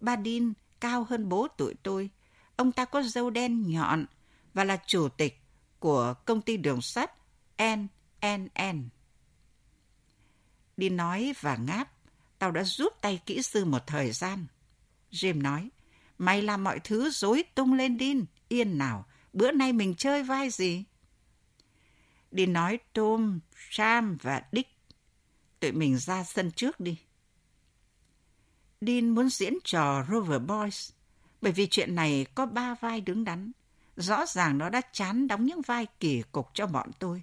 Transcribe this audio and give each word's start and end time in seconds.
Ba 0.00 0.16
din 0.24 0.52
cao 0.80 1.06
hơn 1.08 1.28
bố 1.28 1.48
tụi 1.48 1.74
tôi. 1.82 2.10
Ông 2.56 2.72
ta 2.72 2.84
có 2.84 3.02
râu 3.02 3.30
đen 3.30 3.66
nhọn 3.66 4.06
và 4.54 4.64
là 4.64 4.76
chủ 4.86 5.08
tịch 5.08 5.40
của 5.78 6.14
công 6.24 6.40
ty 6.40 6.56
đường 6.56 6.82
sắt 6.82 7.10
NNN. 7.58 8.88
Đi 10.76 10.88
nói 10.88 11.34
và 11.40 11.56
ngáp, 11.56 11.92
tao 12.38 12.50
đã 12.50 12.64
giúp 12.64 12.92
tay 13.00 13.20
kỹ 13.26 13.42
sư 13.42 13.64
một 13.64 13.86
thời 13.86 14.12
gian. 14.12 14.46
Jim 15.10 15.42
nói, 15.42 15.70
mày 16.18 16.42
làm 16.42 16.64
mọi 16.64 16.80
thứ 16.80 17.10
rối 17.10 17.44
tung 17.54 17.72
lên 17.72 17.98
din 17.98 18.24
yên 18.48 18.78
nào, 18.78 19.06
bữa 19.36 19.52
nay 19.52 19.72
mình 19.72 19.94
chơi 19.94 20.22
vai 20.22 20.50
gì? 20.50 20.84
Đi 22.30 22.46
nói 22.46 22.78
Tom, 22.92 23.40
Sam 23.70 24.16
và 24.22 24.42
Dick. 24.52 24.70
Tụi 25.60 25.72
mình 25.72 25.98
ra 25.98 26.24
sân 26.24 26.50
trước 26.50 26.80
đi. 26.80 26.98
Dean 28.80 29.08
muốn 29.08 29.28
diễn 29.28 29.54
trò 29.64 30.04
Rover 30.10 30.42
Boys, 30.42 30.92
bởi 31.40 31.52
vì 31.52 31.66
chuyện 31.66 31.94
này 31.94 32.26
có 32.34 32.46
ba 32.46 32.74
vai 32.74 33.00
đứng 33.00 33.24
đắn. 33.24 33.52
Rõ 33.96 34.26
ràng 34.26 34.58
nó 34.58 34.68
đã 34.68 34.80
chán 34.92 35.28
đóng 35.28 35.44
những 35.44 35.62
vai 35.62 35.86
kỳ 36.00 36.22
cục 36.32 36.50
cho 36.54 36.66
bọn 36.66 36.90
tôi. 36.98 37.22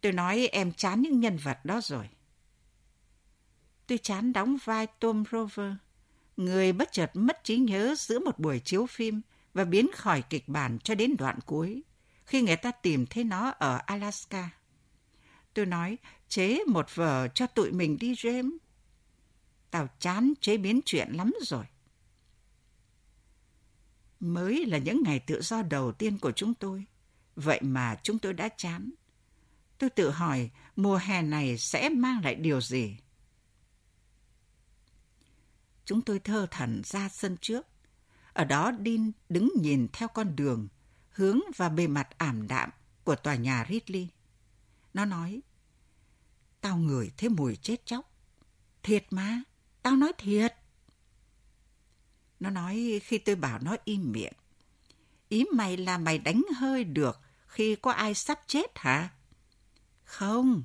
Tôi 0.00 0.12
nói 0.12 0.48
em 0.52 0.72
chán 0.72 1.02
những 1.02 1.20
nhân 1.20 1.36
vật 1.36 1.58
đó 1.64 1.80
rồi. 1.80 2.08
Tôi 3.86 3.98
chán 3.98 4.32
đóng 4.32 4.56
vai 4.64 4.86
Tom 4.86 5.24
Rover, 5.32 5.72
người 6.36 6.72
bất 6.72 6.92
chợt 6.92 7.10
mất 7.14 7.44
trí 7.44 7.56
nhớ 7.56 7.94
giữa 7.98 8.18
một 8.18 8.38
buổi 8.38 8.60
chiếu 8.64 8.86
phim 8.86 9.20
và 9.54 9.64
biến 9.64 9.90
khỏi 9.94 10.22
kịch 10.22 10.48
bản 10.48 10.78
cho 10.78 10.94
đến 10.94 11.16
đoạn 11.18 11.38
cuối, 11.46 11.82
khi 12.24 12.42
người 12.42 12.56
ta 12.56 12.70
tìm 12.70 13.06
thấy 13.06 13.24
nó 13.24 13.50
ở 13.50 13.80
Alaska. 13.86 14.50
Tôi 15.54 15.66
nói, 15.66 15.98
chế 16.28 16.58
một 16.66 16.86
vở 16.94 17.28
cho 17.28 17.46
tụi 17.46 17.72
mình 17.72 17.98
đi 17.98 18.14
James. 18.14 18.56
Tao 19.70 19.88
chán 19.98 20.32
chế 20.40 20.56
biến 20.56 20.80
chuyện 20.84 21.08
lắm 21.12 21.34
rồi. 21.42 21.64
Mới 24.20 24.66
là 24.66 24.78
những 24.78 25.02
ngày 25.02 25.18
tự 25.18 25.40
do 25.40 25.62
đầu 25.62 25.92
tiên 25.92 26.18
của 26.18 26.32
chúng 26.32 26.54
tôi. 26.54 26.84
Vậy 27.36 27.60
mà 27.62 27.96
chúng 28.02 28.18
tôi 28.18 28.32
đã 28.32 28.48
chán. 28.56 28.90
Tôi 29.78 29.90
tự 29.90 30.10
hỏi 30.10 30.50
mùa 30.76 30.96
hè 30.96 31.22
này 31.22 31.58
sẽ 31.58 31.88
mang 31.88 32.24
lại 32.24 32.34
điều 32.34 32.60
gì? 32.60 32.96
Chúng 35.84 36.02
tôi 36.02 36.18
thơ 36.18 36.46
thẩn 36.50 36.82
ra 36.84 37.08
sân 37.08 37.36
trước. 37.40 37.66
Ở 38.34 38.44
đó 38.44 38.72
Dean 38.84 39.12
đứng 39.28 39.52
nhìn 39.56 39.88
theo 39.92 40.08
con 40.08 40.36
đường, 40.36 40.68
hướng 41.10 41.40
và 41.56 41.68
bề 41.68 41.86
mặt 41.86 42.08
ảm 42.18 42.48
đạm 42.48 42.70
của 43.04 43.16
tòa 43.16 43.34
nhà 43.34 43.66
Ridley. 43.68 44.08
Nó 44.94 45.04
nói, 45.04 45.40
tao 46.60 46.76
ngửi 46.76 47.10
thấy 47.16 47.28
mùi 47.28 47.56
chết 47.56 47.86
chóc. 47.86 48.10
Thiệt 48.82 49.06
mà, 49.10 49.42
tao 49.82 49.96
nói 49.96 50.12
thiệt. 50.18 50.54
Nó 52.40 52.50
nói 52.50 53.00
khi 53.04 53.18
tôi 53.18 53.34
bảo 53.34 53.58
nó 53.58 53.76
im 53.84 54.12
miệng. 54.12 54.32
Ý 55.28 55.44
mày 55.54 55.76
là 55.76 55.98
mày 55.98 56.18
đánh 56.18 56.42
hơi 56.56 56.84
được 56.84 57.20
khi 57.46 57.76
có 57.76 57.92
ai 57.92 58.14
sắp 58.14 58.40
chết 58.46 58.78
hả? 58.78 59.08
Không, 60.04 60.62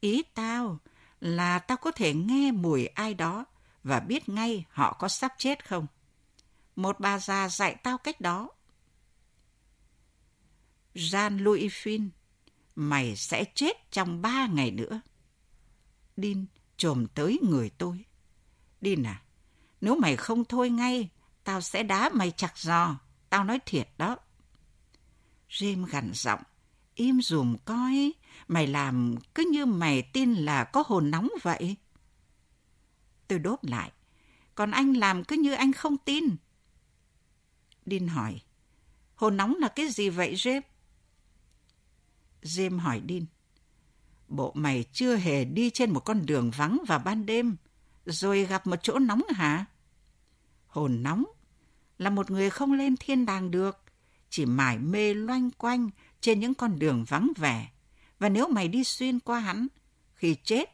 ý 0.00 0.22
tao 0.34 0.78
là 1.20 1.58
tao 1.58 1.76
có 1.76 1.90
thể 1.90 2.14
nghe 2.14 2.52
mùi 2.52 2.86
ai 2.86 3.14
đó 3.14 3.44
và 3.84 4.00
biết 4.00 4.28
ngay 4.28 4.64
họ 4.70 4.92
có 4.92 5.08
sắp 5.08 5.32
chết 5.38 5.68
không. 5.68 5.86
Một 6.82 7.00
bà 7.00 7.18
già 7.18 7.48
dạy 7.48 7.76
tao 7.82 7.98
cách 7.98 8.20
đó. 8.20 8.48
Jean-Louis 10.94 11.68
Finn, 11.68 12.08
mày 12.74 13.16
sẽ 13.16 13.44
chết 13.54 13.90
trong 13.90 14.22
ba 14.22 14.46
ngày 14.46 14.70
nữa. 14.70 15.00
Đin 16.16 16.46
trồm 16.76 17.06
tới 17.06 17.38
người 17.42 17.70
tôi. 17.70 18.04
Đin 18.80 19.02
à, 19.02 19.22
nếu 19.80 19.96
mày 19.96 20.16
không 20.16 20.44
thôi 20.44 20.70
ngay, 20.70 21.08
tao 21.44 21.60
sẽ 21.60 21.82
đá 21.82 22.10
mày 22.12 22.30
chặt 22.30 22.58
giò. 22.58 23.00
Tao 23.30 23.44
nói 23.44 23.58
thiệt 23.66 23.88
đó. 23.98 24.16
Jim 25.50 25.84
gằn 25.84 26.10
giọng, 26.14 26.42
im 26.94 27.20
dùm 27.22 27.56
coi, 27.64 28.12
mày 28.48 28.66
làm 28.66 29.14
cứ 29.34 29.50
như 29.52 29.66
mày 29.66 30.02
tin 30.02 30.34
là 30.34 30.64
có 30.64 30.82
hồn 30.86 31.10
nóng 31.10 31.28
vậy. 31.42 31.76
Tôi 33.28 33.38
đốt 33.38 33.58
lại, 33.62 33.92
còn 34.54 34.70
anh 34.70 34.92
làm 34.92 35.24
cứ 35.24 35.36
như 35.36 35.52
anh 35.52 35.72
không 35.72 35.98
tin. 35.98 36.36
Đin 37.90 38.08
hỏi, 38.08 38.40
hồn 39.14 39.36
nóng 39.36 39.54
là 39.58 39.68
cái 39.68 39.88
gì 39.88 40.08
vậy 40.08 40.34
James? 40.34 40.62
James 42.42 42.78
hỏi 42.78 43.00
Đin, 43.00 43.26
bộ 44.28 44.52
mày 44.54 44.84
chưa 44.92 45.16
hề 45.16 45.44
đi 45.44 45.70
trên 45.70 45.90
một 45.90 46.00
con 46.00 46.26
đường 46.26 46.50
vắng 46.50 46.78
vào 46.86 46.98
ban 46.98 47.26
đêm, 47.26 47.56
rồi 48.06 48.44
gặp 48.44 48.66
một 48.66 48.76
chỗ 48.82 48.98
nóng 48.98 49.22
hả? 49.34 49.64
Hồn 50.66 51.02
nóng 51.02 51.24
là 51.98 52.10
một 52.10 52.30
người 52.30 52.50
không 52.50 52.72
lên 52.72 52.96
thiên 52.96 53.26
đàng 53.26 53.50
được, 53.50 53.82
chỉ 54.30 54.46
mải 54.46 54.78
mê 54.78 55.14
loanh 55.14 55.50
quanh 55.50 55.90
trên 56.20 56.40
những 56.40 56.54
con 56.54 56.78
đường 56.78 57.04
vắng 57.08 57.32
vẻ. 57.36 57.70
Và 58.18 58.28
nếu 58.28 58.48
mày 58.48 58.68
đi 58.68 58.84
xuyên 58.84 59.20
qua 59.20 59.40
hắn, 59.40 59.66
khi 60.14 60.36
chết, 60.44 60.70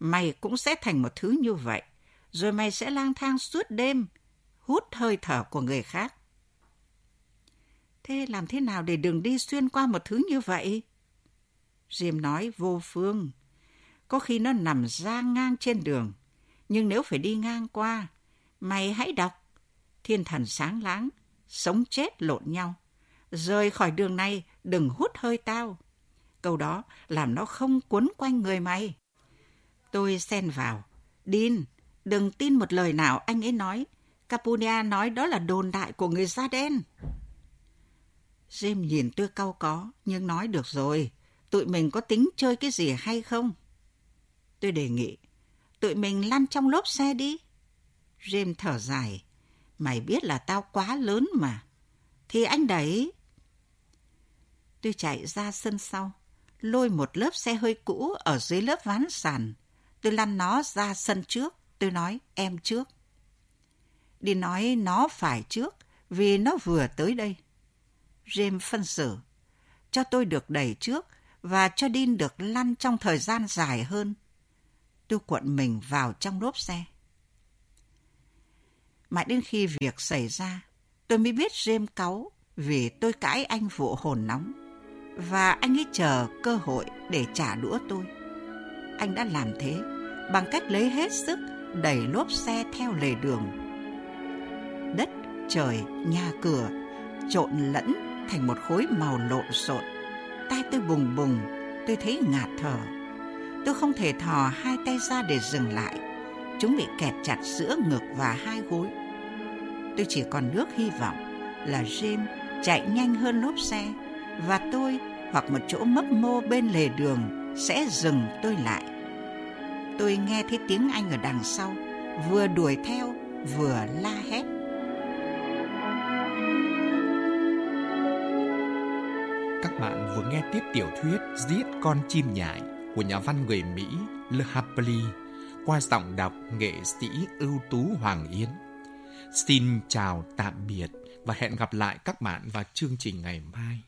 mày 0.00 0.32
cũng 0.32 0.56
sẽ 0.56 0.74
thành 0.82 1.02
một 1.02 1.16
thứ 1.16 1.36
như 1.40 1.54
vậy. 1.54 1.82
Rồi 2.30 2.52
mày 2.52 2.70
sẽ 2.70 2.90
lang 2.90 3.14
thang 3.14 3.38
suốt 3.38 3.70
đêm, 3.70 4.06
hút 4.58 4.84
hơi 4.92 5.16
thở 5.22 5.42
của 5.50 5.60
người 5.60 5.82
khác. 5.82 6.14
Thế 8.08 8.26
làm 8.28 8.46
thế 8.46 8.60
nào 8.60 8.82
để 8.82 8.96
đường 8.96 9.22
đi 9.22 9.38
xuyên 9.38 9.68
qua 9.68 9.86
một 9.86 10.04
thứ 10.04 10.20
như 10.30 10.40
vậy? 10.40 10.82
Jim 11.90 12.20
nói 12.20 12.52
vô 12.56 12.80
phương. 12.82 13.30
Có 14.08 14.18
khi 14.18 14.38
nó 14.38 14.52
nằm 14.52 14.86
ra 14.88 15.20
ngang 15.20 15.56
trên 15.56 15.84
đường. 15.84 16.12
Nhưng 16.68 16.88
nếu 16.88 17.02
phải 17.02 17.18
đi 17.18 17.34
ngang 17.34 17.68
qua, 17.68 18.06
mày 18.60 18.92
hãy 18.92 19.12
đọc. 19.12 19.32
Thiên 20.04 20.24
thần 20.24 20.46
sáng 20.46 20.82
láng, 20.82 21.08
sống 21.48 21.84
chết 21.90 22.22
lộn 22.22 22.42
nhau. 22.46 22.74
Rời 23.30 23.70
khỏi 23.70 23.90
đường 23.90 24.16
này, 24.16 24.44
đừng 24.64 24.88
hút 24.88 25.10
hơi 25.14 25.36
tao. 25.36 25.78
Câu 26.42 26.56
đó 26.56 26.82
làm 27.08 27.34
nó 27.34 27.44
không 27.44 27.80
cuốn 27.80 28.08
quanh 28.16 28.42
người 28.42 28.60
mày. 28.60 28.94
Tôi 29.92 30.18
xen 30.18 30.50
vào. 30.50 30.84
Đin, 31.24 31.64
đừng 32.04 32.32
tin 32.32 32.54
một 32.54 32.72
lời 32.72 32.92
nào 32.92 33.18
anh 33.18 33.44
ấy 33.44 33.52
nói. 33.52 33.86
Capunia 34.28 34.82
nói 34.82 35.10
đó 35.10 35.26
là 35.26 35.38
đồn 35.38 35.70
đại 35.70 35.92
của 35.92 36.08
người 36.08 36.26
da 36.26 36.48
đen. 36.48 36.82
Jim 38.50 38.84
nhìn 38.84 39.10
tôi 39.10 39.28
cau 39.28 39.52
có, 39.52 39.90
nhưng 40.04 40.26
nói 40.26 40.48
được 40.48 40.66
rồi. 40.66 41.10
Tụi 41.50 41.66
mình 41.66 41.90
có 41.90 42.00
tính 42.00 42.28
chơi 42.36 42.56
cái 42.56 42.70
gì 42.70 42.90
hay 42.98 43.22
không? 43.22 43.52
Tôi 44.60 44.72
đề 44.72 44.88
nghị, 44.88 45.16
tụi 45.80 45.94
mình 45.94 46.28
lăn 46.28 46.46
trong 46.46 46.68
lốp 46.68 46.88
xe 46.88 47.14
đi. 47.14 47.36
Jim 48.20 48.54
thở 48.58 48.78
dài. 48.78 49.24
Mày 49.78 50.00
biết 50.00 50.24
là 50.24 50.38
tao 50.38 50.64
quá 50.72 50.96
lớn 50.96 51.28
mà. 51.34 51.64
Thì 52.28 52.42
anh 52.42 52.66
đẩy. 52.66 53.12
Tôi 54.82 54.92
chạy 54.92 55.26
ra 55.26 55.52
sân 55.52 55.78
sau, 55.78 56.12
lôi 56.60 56.88
một 56.88 57.16
lớp 57.16 57.34
xe 57.34 57.54
hơi 57.54 57.74
cũ 57.74 58.12
ở 58.18 58.38
dưới 58.38 58.62
lớp 58.62 58.84
ván 58.84 59.04
sàn. 59.10 59.54
Tôi 60.00 60.12
lăn 60.12 60.38
nó 60.38 60.62
ra 60.62 60.94
sân 60.94 61.24
trước. 61.24 61.54
Tôi 61.78 61.90
nói 61.90 62.18
em 62.34 62.58
trước. 62.58 62.88
Đi 64.20 64.34
nói 64.34 64.76
nó 64.78 65.08
phải 65.08 65.42
trước 65.48 65.76
vì 66.10 66.38
nó 66.38 66.56
vừa 66.64 66.86
tới 66.96 67.14
đây. 67.14 67.36
James 68.28 68.58
phân 68.58 68.84
xử. 68.84 69.16
Cho 69.90 70.04
tôi 70.04 70.24
được 70.24 70.50
đẩy 70.50 70.76
trước 70.80 71.06
và 71.42 71.68
cho 71.68 71.88
Dean 71.94 72.16
được 72.16 72.34
lăn 72.38 72.74
trong 72.74 72.98
thời 72.98 73.18
gian 73.18 73.46
dài 73.48 73.84
hơn. 73.84 74.14
Tôi 75.08 75.18
cuộn 75.18 75.56
mình 75.56 75.80
vào 75.88 76.12
trong 76.12 76.42
lốp 76.42 76.58
xe. 76.58 76.84
Mãi 79.10 79.24
đến 79.28 79.40
khi 79.40 79.66
việc 79.66 80.00
xảy 80.00 80.28
ra, 80.28 80.60
tôi 81.08 81.18
mới 81.18 81.32
biết 81.32 81.52
James 81.52 81.86
cáu 81.96 82.30
vì 82.56 82.88
tôi 82.88 83.12
cãi 83.12 83.44
anh 83.44 83.68
vụ 83.68 83.94
hồn 83.94 84.26
nóng. 84.26 84.52
Và 85.16 85.50
anh 85.50 85.78
ấy 85.78 85.86
chờ 85.92 86.26
cơ 86.42 86.56
hội 86.56 86.84
để 87.10 87.26
trả 87.34 87.54
đũa 87.54 87.78
tôi. 87.88 88.04
Anh 88.98 89.14
đã 89.14 89.24
làm 89.24 89.52
thế 89.60 89.78
bằng 90.32 90.44
cách 90.52 90.62
lấy 90.68 90.90
hết 90.90 91.12
sức 91.12 91.38
đẩy 91.82 91.96
lốp 91.96 92.32
xe 92.32 92.64
theo 92.78 92.92
lề 92.92 93.14
đường. 93.14 93.50
Đất, 94.96 95.08
trời, 95.48 95.82
nhà 96.06 96.32
cửa 96.42 96.68
trộn 97.30 97.72
lẫn 97.72 98.07
thành 98.28 98.46
một 98.46 98.58
khối 98.68 98.86
màu 98.90 99.18
lộn 99.30 99.44
xộn. 99.52 99.82
Tai 100.50 100.62
tôi 100.70 100.80
bùng 100.80 101.16
bùng, 101.16 101.38
tôi 101.86 101.96
thấy 101.96 102.20
ngạt 102.28 102.48
thở. 102.60 102.76
Tôi 103.66 103.74
không 103.74 103.92
thể 103.92 104.12
thò 104.12 104.50
hai 104.54 104.76
tay 104.86 104.98
ra 105.10 105.22
để 105.22 105.38
dừng 105.38 105.72
lại. 105.72 105.98
Chúng 106.60 106.76
bị 106.76 106.84
kẹt 106.98 107.14
chặt 107.22 107.38
giữa 107.42 107.76
ngực 107.88 108.02
và 108.16 108.36
hai 108.44 108.60
gối. 108.60 108.86
Tôi 109.96 110.06
chỉ 110.08 110.24
còn 110.30 110.50
nước 110.54 110.68
hy 110.76 110.90
vọng 111.00 111.16
là 111.66 111.82
Jim 111.82 112.18
chạy 112.62 112.82
nhanh 112.94 113.14
hơn 113.14 113.40
lốp 113.40 113.54
xe 113.58 113.84
và 114.46 114.60
tôi 114.72 114.98
hoặc 115.32 115.50
một 115.50 115.58
chỗ 115.68 115.84
mấp 115.84 116.04
mô 116.04 116.40
bên 116.40 116.68
lề 116.68 116.88
đường 116.88 117.54
sẽ 117.56 117.86
dừng 117.90 118.22
tôi 118.42 118.56
lại. 118.64 118.82
Tôi 119.98 120.18
nghe 120.28 120.44
thấy 120.48 120.58
tiếng 120.68 120.90
anh 120.92 121.10
ở 121.10 121.16
đằng 121.22 121.40
sau, 121.42 121.74
vừa 122.30 122.46
đuổi 122.46 122.76
theo 122.84 123.14
vừa 123.56 123.84
la 124.00 124.14
hét. 124.30 124.44
Các 129.62 129.72
bạn 129.80 130.14
vừa 130.16 130.30
nghe 130.30 130.42
tiếp 130.52 130.60
tiểu 130.72 130.88
thuyết 131.02 131.18
Giết 131.48 131.66
con 131.82 132.00
chim 132.08 132.34
nhại 132.34 132.62
của 132.94 133.02
nhà 133.02 133.18
văn 133.18 133.46
người 133.46 133.62
Mỹ 133.62 133.86
Le 134.30 134.44
Harpely 134.44 135.00
qua 135.66 135.80
giọng 135.80 136.16
đọc 136.16 136.32
nghệ 136.58 136.72
sĩ 136.84 137.08
ưu 137.38 137.60
tú 137.70 137.86
Hoàng 138.00 138.30
Yến. 138.30 138.48
Xin 139.34 139.80
chào 139.88 140.24
tạm 140.36 140.66
biệt 140.66 140.90
và 141.24 141.34
hẹn 141.38 141.56
gặp 141.56 141.74
lại 141.74 141.98
các 142.04 142.20
bạn 142.20 142.48
vào 142.52 142.64
chương 142.74 142.96
trình 142.98 143.22
ngày 143.22 143.42
mai. 143.52 143.82